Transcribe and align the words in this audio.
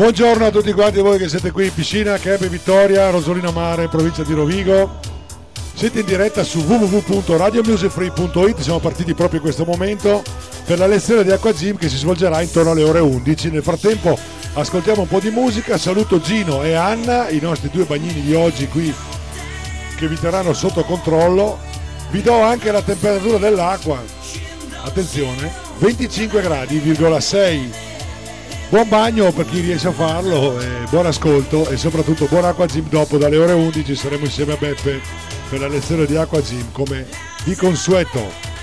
Buongiorno 0.00 0.46
a 0.46 0.50
tutti 0.50 0.72
quanti 0.72 1.00
voi 1.00 1.18
che 1.18 1.28
siete 1.28 1.50
qui 1.50 1.66
in 1.66 1.74
piscina, 1.74 2.16
Chebe 2.16 2.48
Vittoria, 2.48 3.10
Rosolina 3.10 3.50
Mare, 3.50 3.88
provincia 3.88 4.22
di 4.22 4.32
Rovigo. 4.32 4.98
Siete 5.74 6.00
in 6.00 6.06
diretta 6.06 6.42
su 6.42 6.60
www.radiomusicfree.it, 6.60 8.60
siamo 8.60 8.78
partiti 8.78 9.12
proprio 9.12 9.40
in 9.40 9.44
questo 9.44 9.66
momento 9.66 10.22
per 10.64 10.78
la 10.78 10.86
lezione 10.86 11.22
di 11.22 11.30
Acqua 11.30 11.52
Gym 11.52 11.76
che 11.76 11.90
si 11.90 11.98
svolgerà 11.98 12.40
intorno 12.40 12.70
alle 12.70 12.82
ore 12.82 13.00
11. 13.00 13.50
Nel 13.50 13.62
frattempo 13.62 14.18
ascoltiamo 14.54 15.02
un 15.02 15.08
po' 15.08 15.20
di 15.20 15.28
musica, 15.28 15.76
saluto 15.76 16.18
Gino 16.18 16.62
e 16.62 16.72
Anna, 16.72 17.28
i 17.28 17.38
nostri 17.38 17.68
due 17.68 17.84
bagnini 17.84 18.22
di 18.22 18.32
oggi 18.32 18.68
qui 18.68 18.90
che 19.98 20.08
vi 20.08 20.18
terranno 20.18 20.54
sotto 20.54 20.82
controllo. 20.82 21.58
Vi 22.10 22.22
do 22.22 22.40
anche 22.40 22.72
la 22.72 22.80
temperatura 22.80 23.36
dell'acqua, 23.36 24.02
attenzione, 24.82 25.52
25 25.76 26.40
gradi,6 26.40 27.88
buon 28.70 28.88
bagno 28.88 29.32
per 29.32 29.46
chi 29.46 29.60
riesce 29.60 29.88
a 29.88 29.92
farlo, 29.92 30.56
buon 30.90 31.06
ascolto 31.06 31.68
e 31.68 31.76
soprattutto 31.76 32.26
buon 32.26 32.44
acqua 32.44 32.66
gym 32.66 32.88
dopo 32.88 33.18
dalle 33.18 33.36
ore 33.36 33.52
11 33.52 33.96
saremo 33.96 34.24
insieme 34.24 34.52
a 34.52 34.56
Beppe 34.56 35.00
per 35.48 35.58
la 35.58 35.66
lezione 35.66 36.06
di 36.06 36.16
acqua 36.16 36.40
gym 36.40 36.70
come 36.70 37.04
di 37.42 37.56
consueto. 37.56 38.59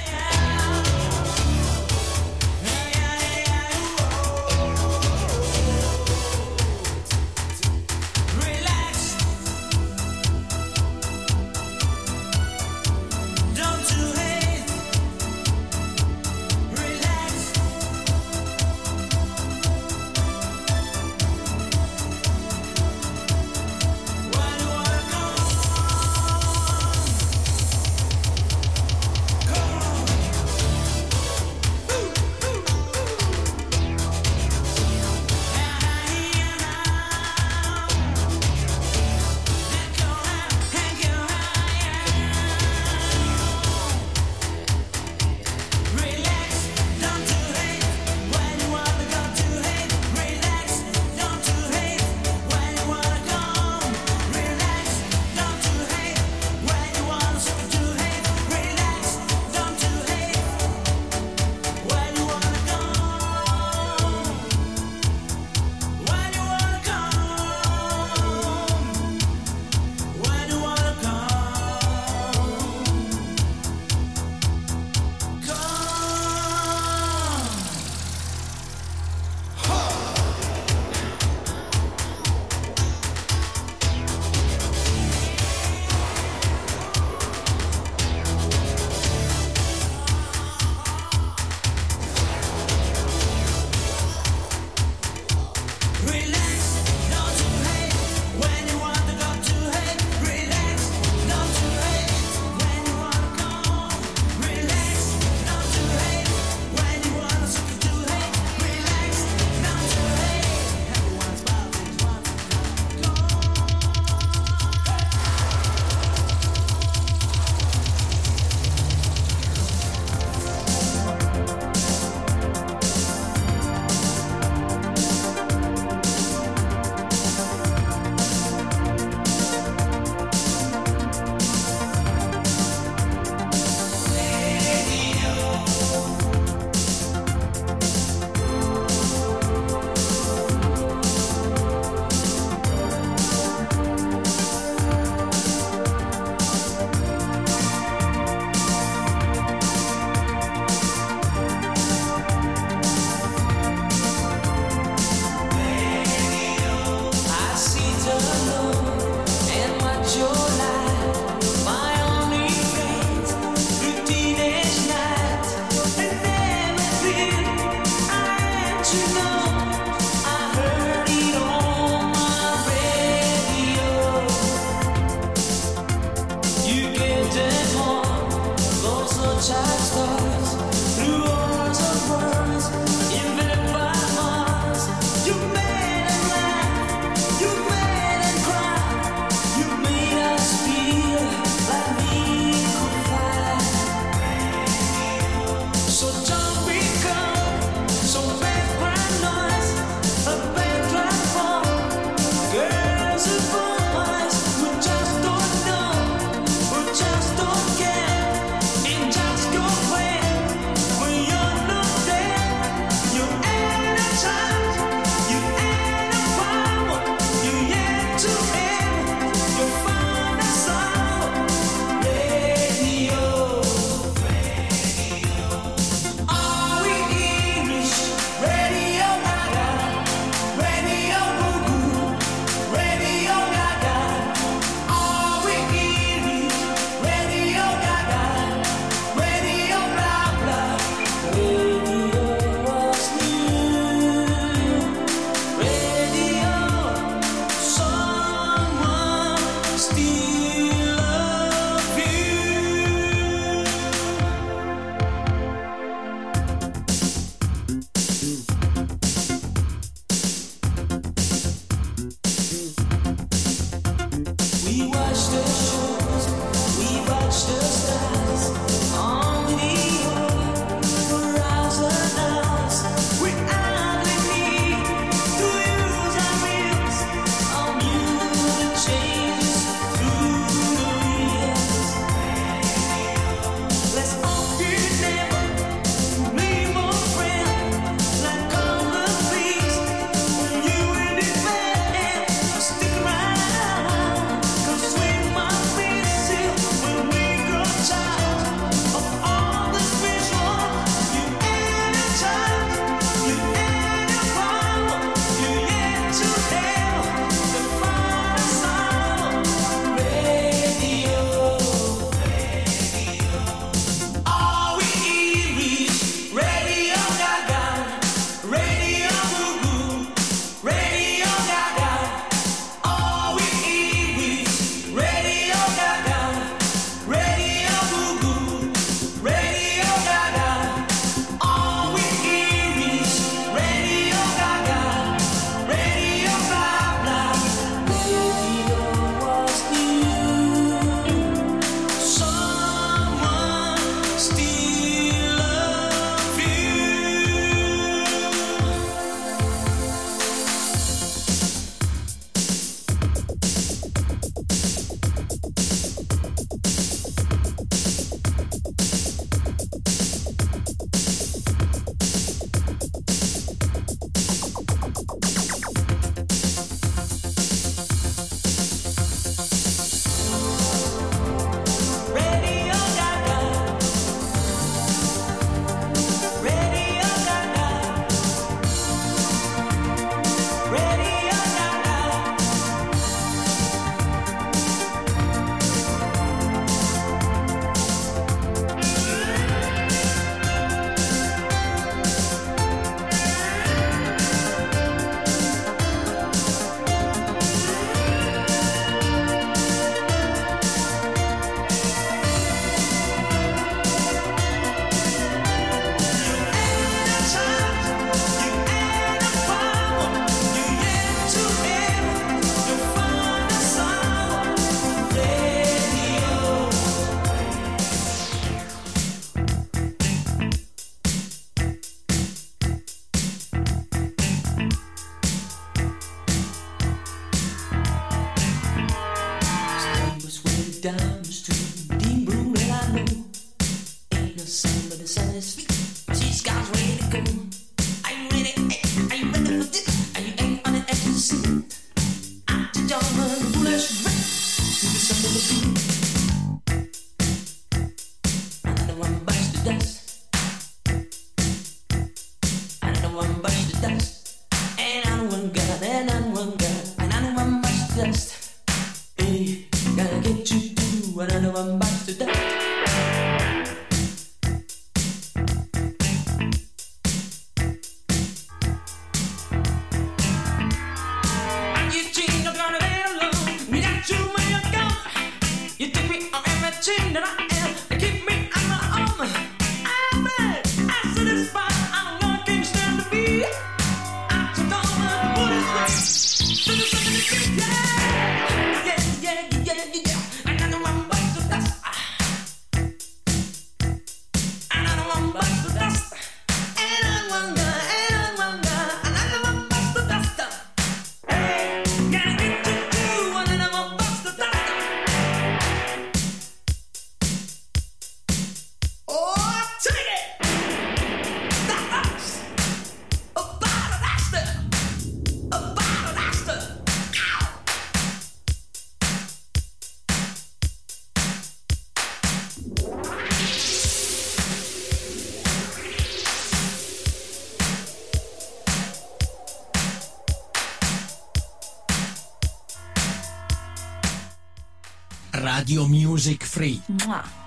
Free. 536.58 536.82
Mua. 537.06 537.47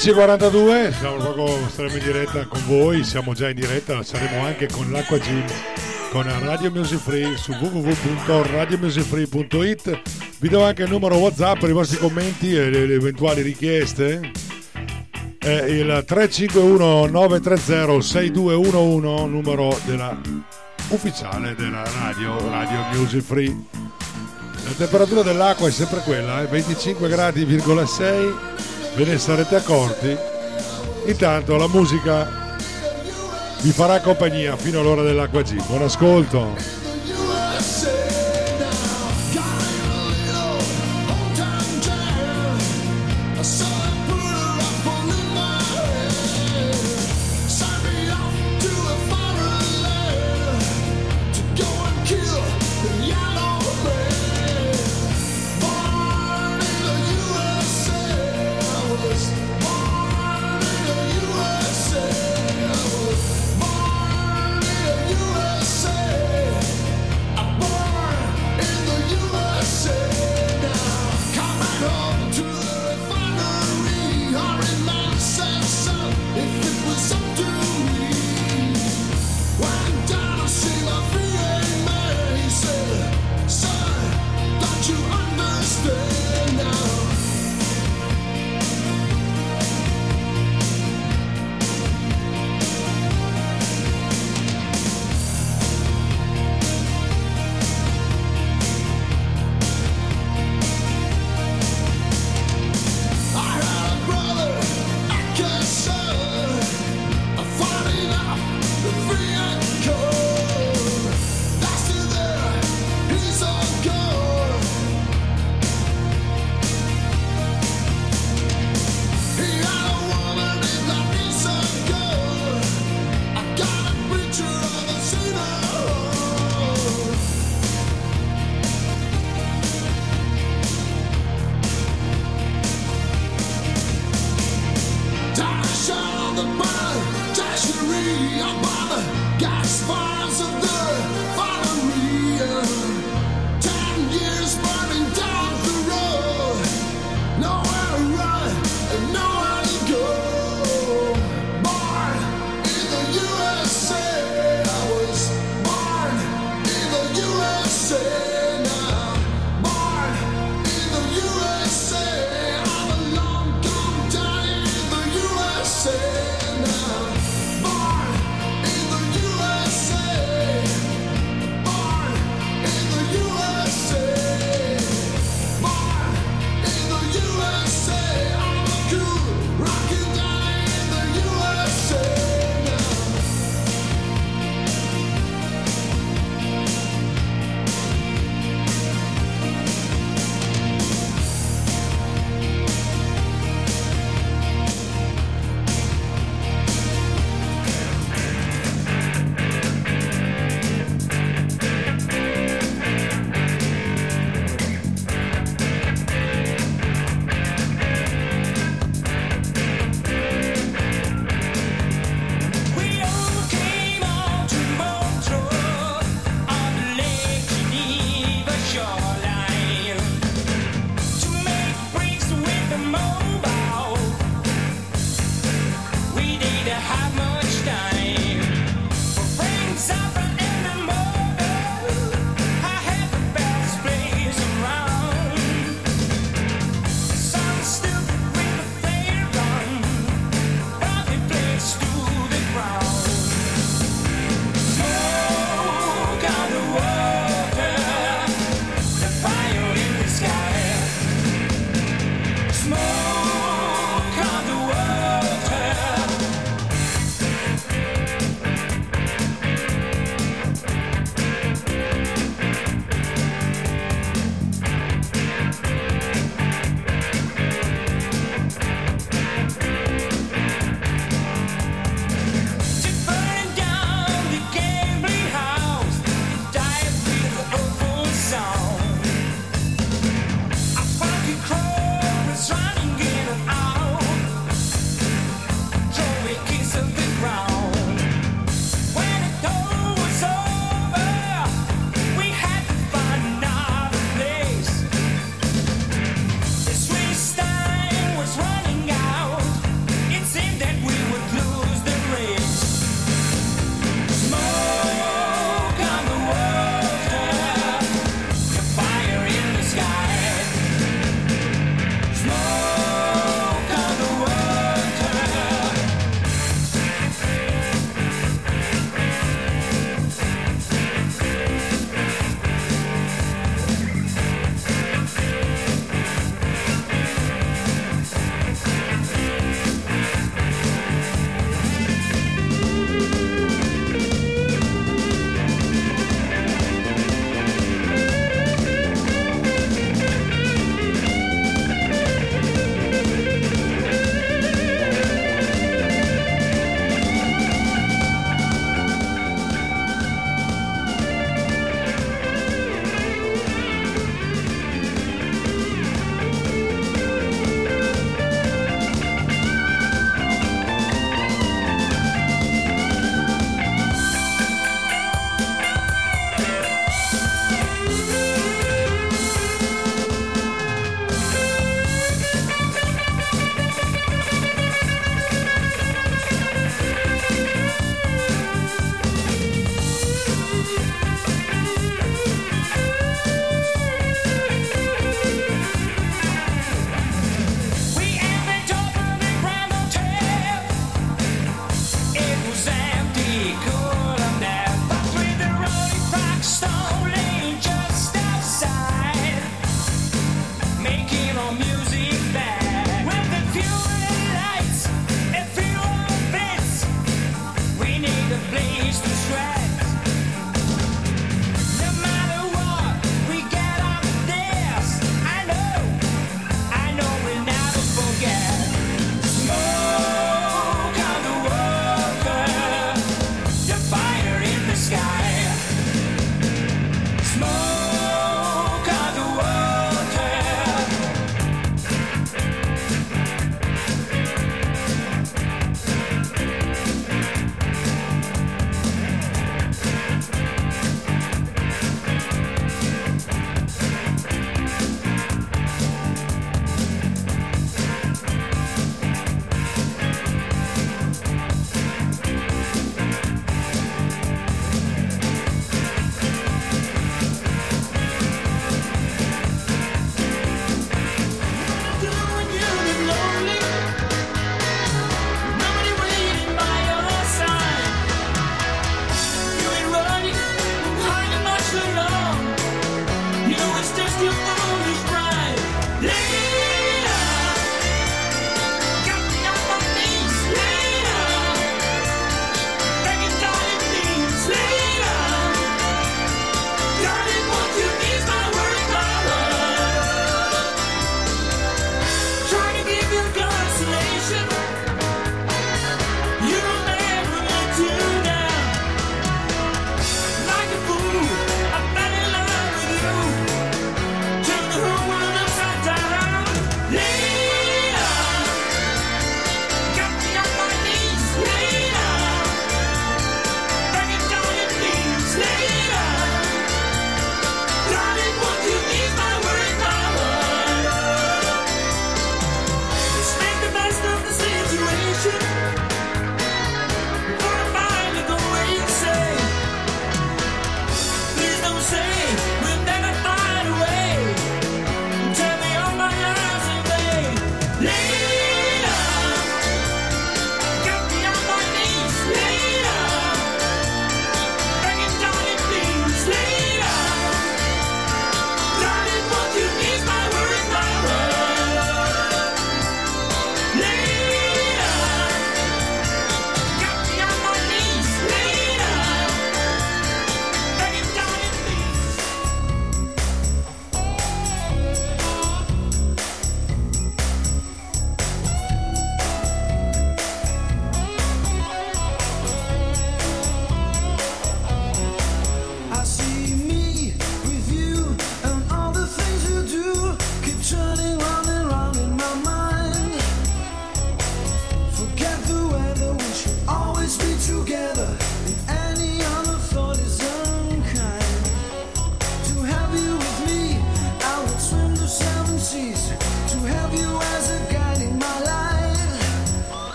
10.42, 0.00 0.98
siamo 0.98 1.16
proprio, 1.16 1.68
saremo 1.68 1.94
in 1.94 2.02
diretta 2.02 2.46
con 2.46 2.62
voi, 2.66 3.04
siamo 3.04 3.34
già 3.34 3.50
in 3.50 3.54
diretta, 3.54 4.02
saremo 4.02 4.46
anche 4.46 4.66
con 4.66 4.90
l'Acqua 4.90 5.18
Gym, 5.18 5.44
con 6.10 6.22
Radio 6.42 6.70
Music 6.70 6.98
Free 6.98 7.36
su 7.36 7.52
www.radiomusicfree.it. 7.52 10.00
Vi 10.38 10.48
do 10.48 10.64
anche 10.64 10.84
il 10.84 10.88
numero 10.88 11.16
WhatsApp 11.16 11.58
per 11.58 11.68
i 11.68 11.74
vostri 11.74 11.98
commenti 11.98 12.56
e 12.56 12.70
le, 12.70 12.86
le 12.86 12.94
eventuali 12.94 13.42
richieste. 13.42 14.30
È 15.38 15.50
il 15.50 16.02
351 16.06 17.04
930 17.04 18.00
6211, 18.00 19.30
numero 19.30 19.78
della, 19.84 20.18
ufficiale 20.88 21.54
della 21.54 21.84
radio, 22.00 22.38
Radio 22.48 22.86
Music 22.94 23.22
Free. 23.22 23.54
La 24.64 24.72
temperatura 24.78 25.20
dell'acqua 25.20 25.68
è 25.68 25.70
sempre 25.70 26.00
quella, 26.00 26.40
eh, 26.40 26.46
25 26.46 27.06
gradi,6, 27.06 28.79
ve 28.94 29.04
ne 29.04 29.18
sarete 29.18 29.56
accorti. 29.56 30.16
Intanto 31.06 31.56
la 31.56 31.68
musica 31.68 32.56
vi 33.62 33.70
farà 33.70 34.00
compagnia 34.00 34.56
fino 34.56 34.80
all'ora 34.80 35.02
dell'acqua 35.02 35.42
G. 35.42 35.64
Buon 35.66 35.82
ascolto. 35.82 36.79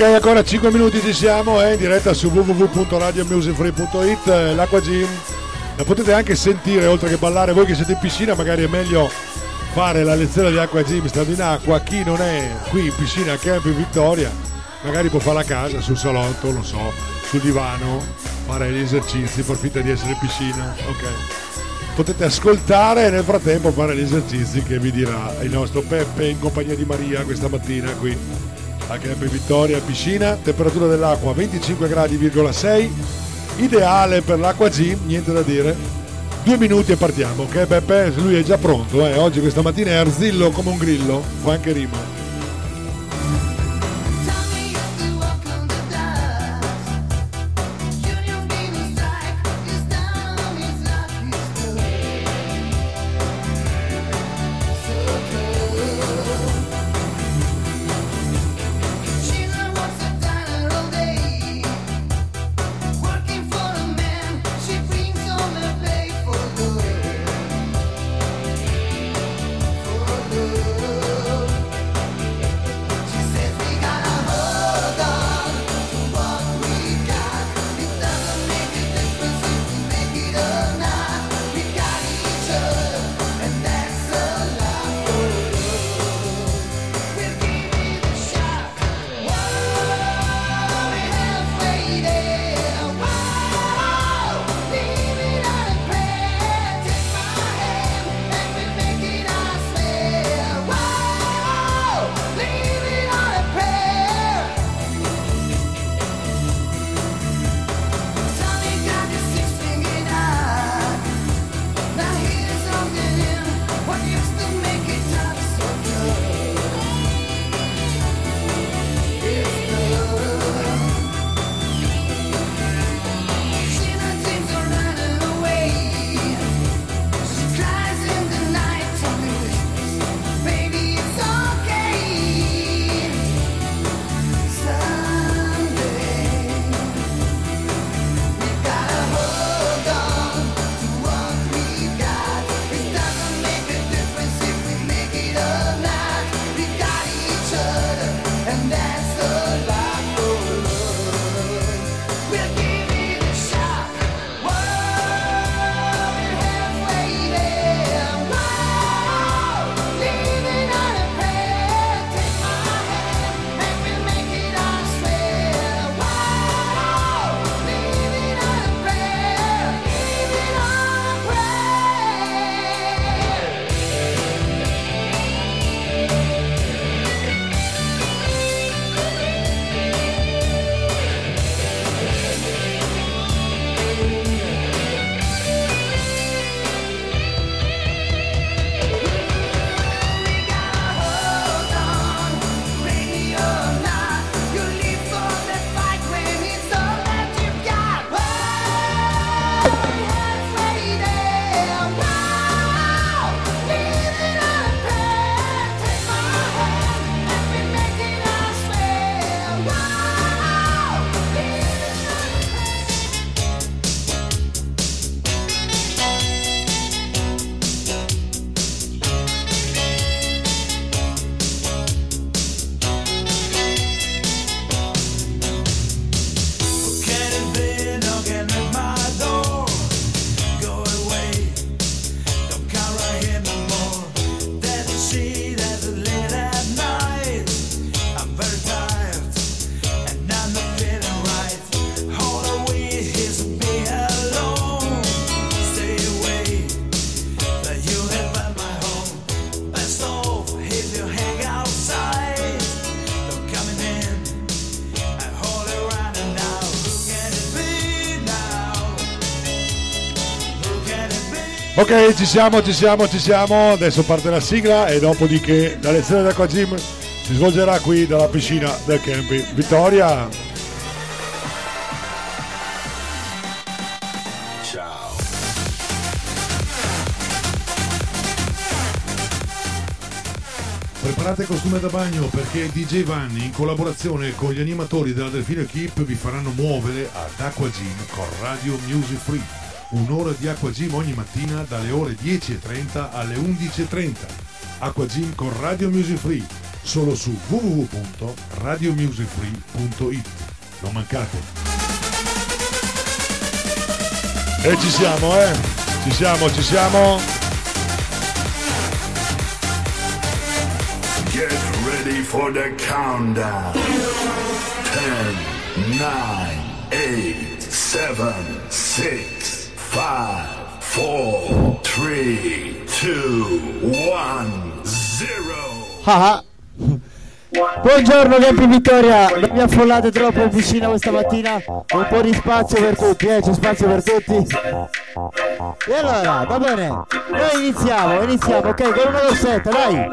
Ok, 0.00 0.04
ancora 0.04 0.44
5 0.44 0.70
minuti 0.70 1.00
ci 1.00 1.12
siamo, 1.12 1.60
è 1.60 1.72
in 1.72 1.78
diretta 1.78 2.14
su 2.14 2.28
www.radiomusicfree.it, 2.28 4.28
eh, 4.28 4.54
l'acqua 4.54 4.78
gym. 4.78 5.08
La 5.74 5.82
potete 5.82 6.12
anche 6.12 6.36
sentire, 6.36 6.86
oltre 6.86 7.08
che 7.08 7.16
ballare, 7.16 7.52
voi 7.52 7.66
che 7.66 7.74
siete 7.74 7.94
in 7.94 7.98
piscina, 7.98 8.36
magari 8.36 8.62
è 8.62 8.68
meglio 8.68 9.10
fare 9.72 10.04
la 10.04 10.14
lezione 10.14 10.52
di 10.52 10.56
acqua 10.56 10.82
gym 10.82 11.04
stando 11.06 11.32
in 11.32 11.42
acqua. 11.42 11.80
Chi 11.80 12.04
non 12.04 12.20
è 12.20 12.48
qui 12.70 12.86
in 12.86 12.94
piscina 12.94 13.32
a 13.32 13.38
Camp 13.38 13.64
in 13.64 13.76
Vittoria, 13.76 14.30
magari 14.84 15.08
può 15.08 15.18
farla 15.18 15.40
a 15.40 15.44
casa, 15.44 15.80
sul 15.80 15.98
salotto, 15.98 16.52
non 16.52 16.64
so, 16.64 16.92
sul 17.28 17.40
divano, 17.40 18.00
fare 18.46 18.70
gli 18.70 18.78
esercizi, 18.78 19.40
approfitta 19.40 19.80
di 19.80 19.90
essere 19.90 20.12
in 20.12 20.18
piscina. 20.20 20.76
Ok. 20.86 21.08
Potete 21.96 22.22
ascoltare 22.22 23.06
e 23.06 23.10
nel 23.10 23.24
frattempo 23.24 23.72
fare 23.72 23.96
gli 23.96 24.02
esercizi 24.02 24.62
che 24.62 24.78
vi 24.78 24.92
dirà 24.92 25.34
il 25.40 25.50
nostro 25.50 25.82
Peppe 25.82 26.28
in 26.28 26.38
compagnia 26.38 26.76
di 26.76 26.84
Maria 26.84 27.24
questa 27.24 27.48
mattina 27.48 27.90
qui 27.94 28.16
a 28.88 28.98
Camp 28.98 29.24
Vittoria, 29.24 29.80
piscina, 29.80 30.36
temperatura 30.42 30.86
dell'acqua 30.86 31.32
25 31.32 31.88
gradi,6, 31.88 32.90
ideale 33.56 34.22
per 34.22 34.38
l'acqua 34.38 34.68
gym, 34.68 34.98
niente 35.06 35.32
da 35.32 35.42
dire. 35.42 35.76
Due 36.42 36.56
minuti 36.56 36.92
e 36.92 36.96
partiamo, 36.96 37.42
ok 37.42 37.66
Peppe? 37.66 38.12
Lui 38.16 38.36
è 38.36 38.42
già 38.42 38.56
pronto, 38.56 39.06
eh? 39.06 39.16
oggi 39.16 39.40
questa 39.40 39.60
mattina 39.60 39.90
è 39.90 39.94
arzillo 39.94 40.50
come 40.50 40.70
un 40.70 40.78
grillo, 40.78 41.22
fa 41.42 41.52
anche 41.52 41.72
rima. 41.72 42.07
Ok, 261.90 262.14
ci 262.16 262.26
siamo, 262.26 262.62
ci 262.62 262.74
siamo, 262.74 263.08
ci 263.08 263.18
siamo. 263.18 263.70
Adesso 263.70 264.02
parte 264.02 264.28
la 264.28 264.40
sigla 264.40 264.88
e 264.88 265.00
dopodiché 265.00 265.78
la 265.80 265.90
lezione 265.90 266.22
d'acqua 266.22 266.46
gym 266.46 266.76
si 266.76 267.32
svolgerà 267.32 267.80
qui 267.80 268.06
dalla 268.06 268.28
piscina 268.28 268.70
del 268.84 269.00
camping 269.00 269.54
Vittoria. 269.54 270.28
Preparate 281.00 281.46
costume 281.46 281.80
da 281.80 281.88
bagno 281.88 282.26
perché 282.26 282.68
DJ 282.70 283.04
Vanni 283.04 283.46
in 283.46 283.52
collaborazione 283.52 284.34
con 284.34 284.52
gli 284.52 284.60
animatori 284.60 285.14
della 285.14 285.30
Delfino 285.30 285.62
Equip 285.62 286.02
vi 286.02 286.14
faranno 286.16 286.50
muovere 286.50 287.08
ad 287.14 287.40
Aqua 287.40 287.68
Gym 287.68 287.96
con 288.14 288.26
Radio 288.42 288.78
Music 288.86 289.16
Free. 289.16 289.67
Un'ora 289.90 290.32
di 290.36 290.46
Aqua 290.48 290.70
Gym 290.70 290.92
ogni 290.92 291.14
mattina 291.14 291.62
dalle 291.62 291.90
ore 291.90 292.12
10.30 292.12 293.08
alle 293.10 293.36
11.30. 293.36 294.16
Aqua 294.80 295.06
Gym 295.06 295.34
con 295.34 295.50
Radio 295.60 295.88
Music 295.88 296.18
Free 296.18 296.44
solo 296.82 297.14
su 297.14 297.34
www.radiomusicfree.it. 297.48 300.28
Non 300.80 300.92
mancate. 300.92 301.38
E 304.62 304.76
ci 304.78 304.90
siamo, 304.90 305.40
eh? 305.40 305.56
Ci 306.02 306.10
siamo, 306.12 306.52
ci 306.52 306.62
siamo. 306.62 307.18
Get 311.30 311.50
ready 311.86 312.22
for 312.22 312.52
the 312.52 312.74
countdown. 312.76 313.72
10, 314.92 315.34
9, 315.98 316.56
8, 316.90 317.70
7, 317.70 318.34
6, 318.68 319.37
5, 319.88 320.00
4, 320.92 321.80
3, 321.82 322.84
2, 323.00 323.80
1, 323.80 324.82
0. 324.82 325.30
Ah. 326.04 326.42
Buongiorno 327.80 328.36
Campi 328.36 328.66
Vittoria, 328.66 329.28
non 329.30 329.50
mi 329.52 329.60
affollate 329.60 330.10
troppo 330.10 330.42
in 330.42 330.50
piscina 330.50 330.88
questa 330.88 331.10
mattina, 331.10 331.54
un 331.66 332.06
po' 332.08 332.20
di 332.20 332.34
spazio 332.34 332.78
per 332.78 332.96
tutti, 332.96 333.26
eh, 333.26 333.40
c'è 333.40 333.54
spazio 333.54 333.86
per 333.86 334.02
tutti. 334.04 334.46
E 335.86 335.94
allora, 335.94 336.44
va 336.46 336.58
bene, 336.58 336.88
noi 336.88 337.62
iniziamo, 337.62 338.22
iniziamo, 338.22 338.68
ok, 338.68 338.92
con 338.92 339.08
una 339.08 339.20
dorsetta, 339.20 339.70
dai. 339.70 340.08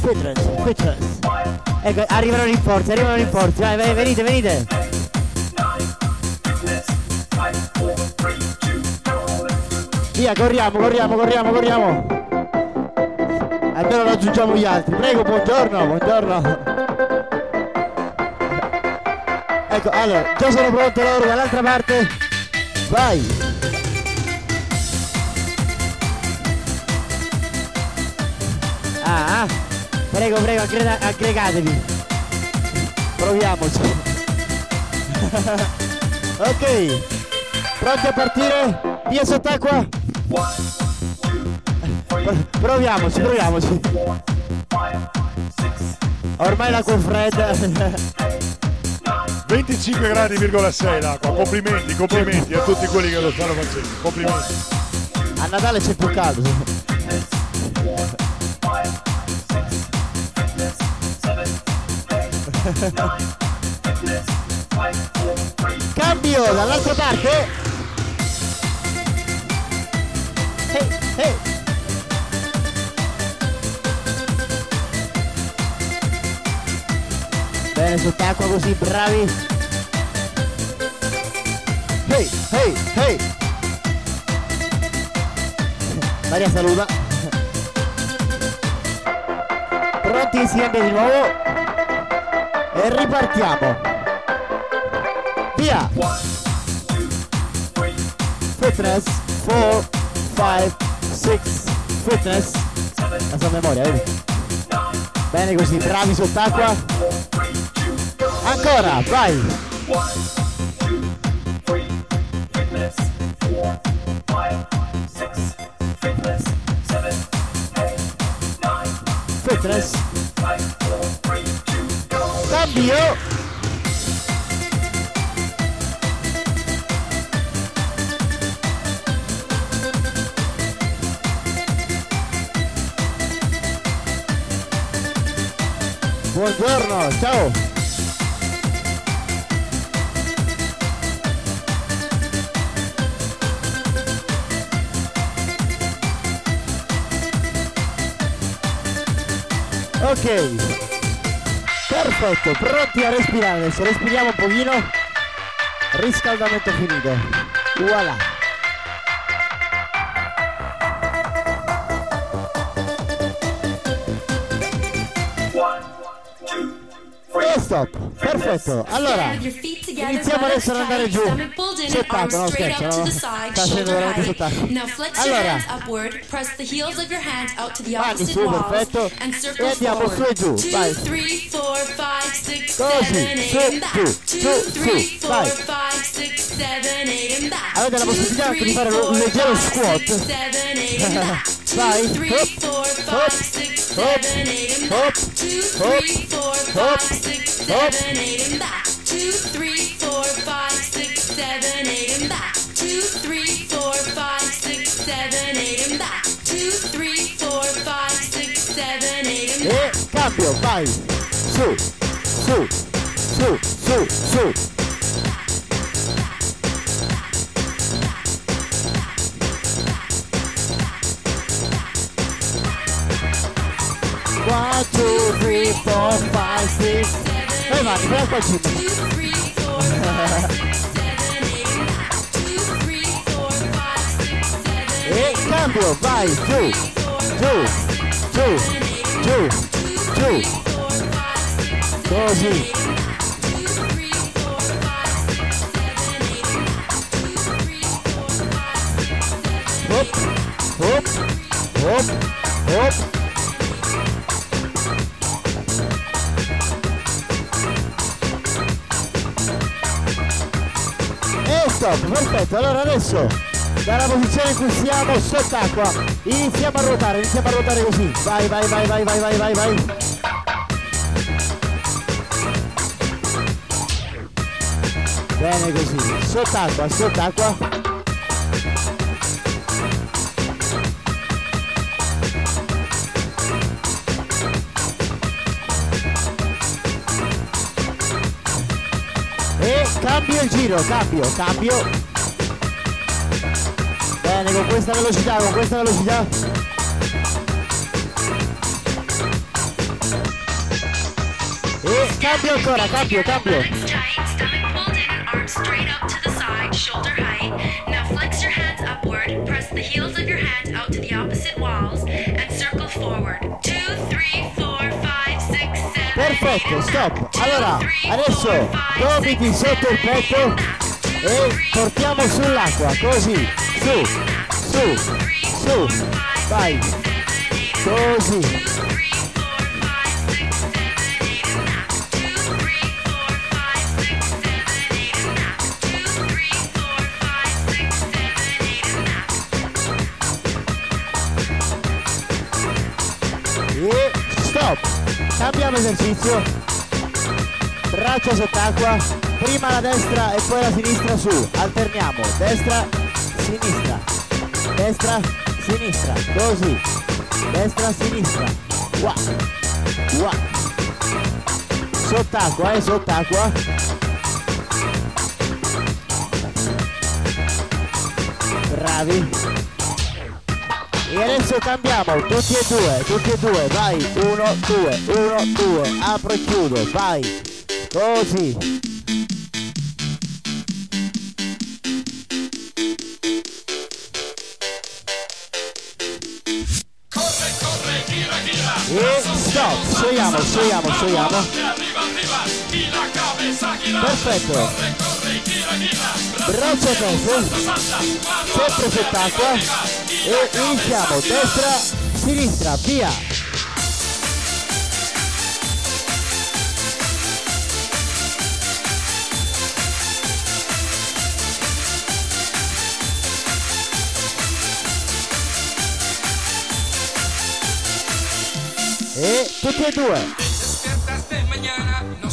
Fitness, 0.00 0.40
fitness. 0.64 1.18
Ecco, 1.82 2.04
arrivano 2.08 2.42
i 2.42 2.46
rinforzi, 2.46 2.90
arrivano 2.90 3.14
i 3.14 3.18
rinforzi, 3.18 3.60
vai, 3.60 3.76
vai, 3.76 3.94
venite, 3.94 4.22
venite. 4.22 4.99
Via, 10.20 10.34
corriamo, 10.34 10.78
corriamo, 10.78 11.14
corriamo, 11.16 11.50
corriamo. 11.50 12.06
Almeno 13.74 14.02
raggiungiamo 14.04 14.54
gli 14.54 14.66
altri. 14.66 14.94
Prego, 14.94 15.22
buongiorno, 15.22 15.86
buongiorno. 15.86 16.58
Ecco, 19.70 19.88
allora, 19.88 20.34
già 20.38 20.50
sono 20.50 20.70
pronte 20.70 21.02
loro 21.02 21.24
dall'altra 21.24 21.62
parte. 21.62 22.06
Vai. 22.90 23.26
Ah, 29.04 29.40
ah. 29.42 29.46
prego, 30.10 30.36
prego, 30.42 30.62
aggrega- 30.62 30.98
aggregatevi. 31.00 31.82
Proviamoci. 33.16 34.09
ok, 36.40 36.64
pronti 37.78 38.06
a 38.06 38.12
partire? 38.12 38.80
Via 39.08 39.24
sott'acqua? 39.24 39.86
Pro- 42.06 42.46
Proviamoci, 42.60 43.20
proviamoci. 43.20 43.80
Ormai 46.36 46.70
l'acqua 46.72 46.94
è 46.94 46.98
fredda. 46.98 47.52
25 49.46 50.12
gradi,6 50.12 51.00
l'acqua. 51.00 51.32
Complimenti, 51.32 51.94
complimenti 51.94 52.54
a 52.54 52.60
tutti 52.62 52.86
quelli 52.86 53.10
che 53.10 53.20
lo 53.20 53.30
stanno 53.30 53.52
facendo. 53.52 53.88
Complimenti. 54.02 54.54
A 55.38 55.46
Natale 55.46 55.78
c'è 55.78 55.94
più 55.94 56.08
caldo. 56.12 56.42
Cambio 66.10 66.42
dall'altra 66.42 66.92
parte. 66.94 67.48
Hey, 70.72 70.88
hey. 71.14 71.34
Bene, 77.74 77.98
sott'acqua 77.98 78.46
così, 78.48 78.72
bravi. 78.72 79.32
Hey, 82.08 82.30
hey, 82.50 82.74
hey. 82.94 83.16
Maria 86.28 86.50
saluta. 86.50 86.86
Pronti, 90.02 90.48
si 90.48 90.58
cambia 90.58 90.82
di 90.82 90.90
nuovo. 90.90 91.24
E 92.74 92.98
ripartiamo. 92.98 93.99
Via. 95.60 95.90
Fitness. 98.58 99.04
4, 99.44 99.88
5, 100.34 100.76
6. 101.12 101.64
Fitness. 102.08 102.52
La 102.96 103.38
sua 103.38 103.50
memoria, 103.50 103.82
vedi? 103.82 104.02
Bene 105.30 105.54
così, 105.54 105.76
bravi 105.76 106.14
sott'acqua. 106.14 106.74
Ancora, 108.44 109.02
vai. 109.06 109.38
Fitness. 119.42 119.90
Cambio. 122.48 123.29
Buongiorno, 136.60 137.10
ciao. 137.20 137.50
Ok. 150.02 150.54
Perfetto, 151.88 152.52
pronti 152.58 153.04
a 153.04 153.08
respirare 153.08 153.60
adesso. 153.60 153.82
Respiriamo 153.82 154.26
un 154.26 154.34
pochino. 154.34 154.72
Riscaldamento 155.92 156.70
finito. 156.72 157.16
Voilà. 157.78 158.29
E 167.54 167.60
stop. 167.60 167.98
Perfetto. 168.18 168.84
Allora, 168.88 169.32
iniziamo 169.32 170.46
adesso 170.46 170.70
ad 170.70 170.76
andare 170.76 171.08
giù. 171.08 171.22
Sott'acqua, 171.88 172.38
no 172.38 172.48
scherzo, 172.48 172.84
no. 172.84 173.06
Sta 173.06 173.50
facendo 173.52 173.90
veramente 173.90 174.24
sott'acqua. 174.24 174.68
Allora, 175.14 175.56
mani 177.96 178.26
su, 178.26 178.48
perfetto. 178.48 179.10
E 179.10 179.66
andiamo 179.66 180.08
su 180.08 180.22
e 180.22 180.32
giù, 180.34 180.54
vai. 180.70 180.94
Così, 182.76 183.26
su, 183.48 183.58
giù, 183.92 184.06
su, 184.24 184.38
su, 185.18 185.26
vai. 185.26 185.50
Avete 187.74 187.98
la 187.98 188.04
possibilità 188.04 188.46
anche 188.46 188.64
di 188.64 188.72
fare 188.72 188.88
un 188.90 189.18
leggero 189.18 189.56
squat. 189.56 191.48
Vai, 191.72 192.04
hop, 192.04 192.64
hop, 192.64 192.98
hop, 193.06 193.32
hop, 194.90 195.14
hop, 195.78 196.49
hop, 196.72 197.00
hop. 197.68 197.92
Two, 199.04 199.32
three, 199.32 199.94
four, 199.98 200.22
five, 200.22 200.72
six, 200.72 201.22
seven, 201.22 201.86
eight, 201.86 202.20
and 202.20 202.28
back. 202.28 202.54
Two, 202.74 203.00
three, 203.00 203.66
four, 203.68 203.92
five, 204.14 204.40
six, 204.40 204.90
seven, 204.90 205.56
eight, 205.56 205.88
and 205.90 205.98
back. 205.98 206.24
Two, 206.44 206.70
three, 206.70 207.36
four, 207.38 207.62
five, 207.84 208.10
six, 208.10 208.60
seven, 208.60 209.26
eight, 209.26 209.60
and 209.60 209.68
back. 209.68 209.94
Cambio, 210.12 210.52
vai. 210.60 210.86
Su. 210.86 212.00
Four, 225.90 226.12
five, 226.32 226.68
six. 226.78 227.16
Vai 227.68 227.82
Mani, 227.82 228.06
fai 228.06 228.26
qua 228.28 228.38
il 228.38 228.44
E 235.12 235.32
cambio, 235.48 235.96
vai, 236.00 236.28
giù, 236.28 236.70
giù, 237.40 237.54
giù, 238.34 238.48
giù, 239.22 239.38
giù. 240.14 240.32
Così. 242.08 242.72
Hop, 249.90 250.10
hop, 250.78 251.06
hop, 251.82 252.06
hop. 252.68 253.19
Stop, 261.80 261.98
perfetto. 262.06 262.56
Allora 262.56 262.82
adesso, 262.82 263.26
dalla 263.84 264.04
posizione 264.04 264.50
in 264.50 264.56
cui 264.56 264.70
siamo 264.70 265.18
sott'acqua, 265.18 265.90
iniziamo 266.24 266.78
a 266.78 266.82
ruotare, 266.82 267.18
iniziamo 267.18 267.48
a 267.48 267.50
ruotare 267.50 267.84
così. 267.84 268.12
Vai, 268.22 268.48
vai, 268.48 268.66
vai, 268.68 268.86
vai, 268.86 269.02
vai, 269.04 269.18
vai, 269.18 269.36
vai, 269.38 269.54
vai. 269.54 269.84
Bene 275.38 275.72
così, 275.72 275.96
sott'acqua, 276.26 276.88
sott'acqua. 276.88 277.99
Il 290.42 290.48
giro, 290.48 290.80
cambio, 290.82 291.32
cambio. 291.34 291.90
Bene, 294.22 294.52
con 294.52 294.66
questa 294.68 294.92
velocità, 294.92 295.36
con 295.36 295.52
questa 295.52 295.76
velocità. 295.82 296.26
E 301.82 302.08
cambio 302.18 302.54
ancora, 302.54 302.86
cambio, 302.86 303.22
cambio. 303.22 303.98
Press 309.44 309.68
the 309.70 309.80
heels 309.80 310.18
of 310.18 310.26
your 310.26 310.38
hand 310.38 310.74
out 310.74 310.92
to 310.92 311.00
the 311.00 311.12
opposite 311.14 311.58
walls, 311.58 312.04
and 312.04 312.50
circle 312.52 312.88
forward. 312.88 313.39
Eight, 316.50 316.82
stop. 316.82 317.28
Allora, 317.40 317.78
adesso 318.10 318.68
gomiti 318.98 319.52
sotto 319.54 319.88
il 319.88 319.98
petto 320.00 320.54
e 321.22 321.68
portiamo 321.72 322.22
sull'acqua, 322.22 322.92
così. 323.00 323.48
Su, 323.80 324.04
su, 324.70 325.86
su. 325.86 326.06
Vai. 326.48 326.78
Così. 327.84 328.89
Cambiamo 345.70 345.88
esercizio. 345.88 346.42
Braccia 347.92 348.34
sott'acqua. 348.34 348.96
Prima 349.38 349.70
la 349.70 349.80
destra 349.80 350.32
e 350.32 350.40
poi 350.48 350.60
la 350.62 350.72
sinistra 350.72 351.16
su. 351.16 351.48
Alterniamo. 351.58 352.24
Destra, 352.38 352.88
sinistra. 353.36 354.00
Destra, 354.74 355.20
sinistra. 355.60 356.12
Così. 356.34 356.80
Destra, 357.52 357.92
sinistra. 357.92 358.44
Qua. 358.98 359.14
Qua. 360.18 360.30
Sott'acqua, 362.08 362.72
eh, 362.72 362.80
sott'acqua. 362.80 363.52
Bravi. 368.74 369.39
E 371.12 371.20
adesso 371.20 371.56
cambiamo, 371.58 372.22
tutti 372.28 372.54
e 372.54 372.64
due, 372.68 373.02
tutti 373.04 373.30
e 373.30 373.36
due, 373.38 373.66
vai, 373.70 373.96
uno, 374.22 374.56
due, 374.64 375.00
uno, 375.06 375.44
due, 375.54 375.98
apro 376.02 376.32
e 376.32 376.44
chiudo, 376.44 376.88
vai, 376.92 377.20
così. 377.92 378.56
E 388.92 389.22
stop, 389.34 389.96
sciogliamo, 389.96 390.40
sciogliamo, 390.40 390.92
sciogliamo. 390.92 392.59
Perfetto. 393.60 394.72
Braccia 396.46 396.94
tese, 396.94 397.44
sempre 398.46 398.90
sott'acqua 398.90 399.52
e 400.24 400.50
iniziamo, 400.54 401.20
destra, 401.20 401.78
sinistra, 402.14 402.76
via. 402.76 403.10
E 419.16 419.50
tutti 419.60 419.84
e 419.84 419.90
due. 419.92 421.89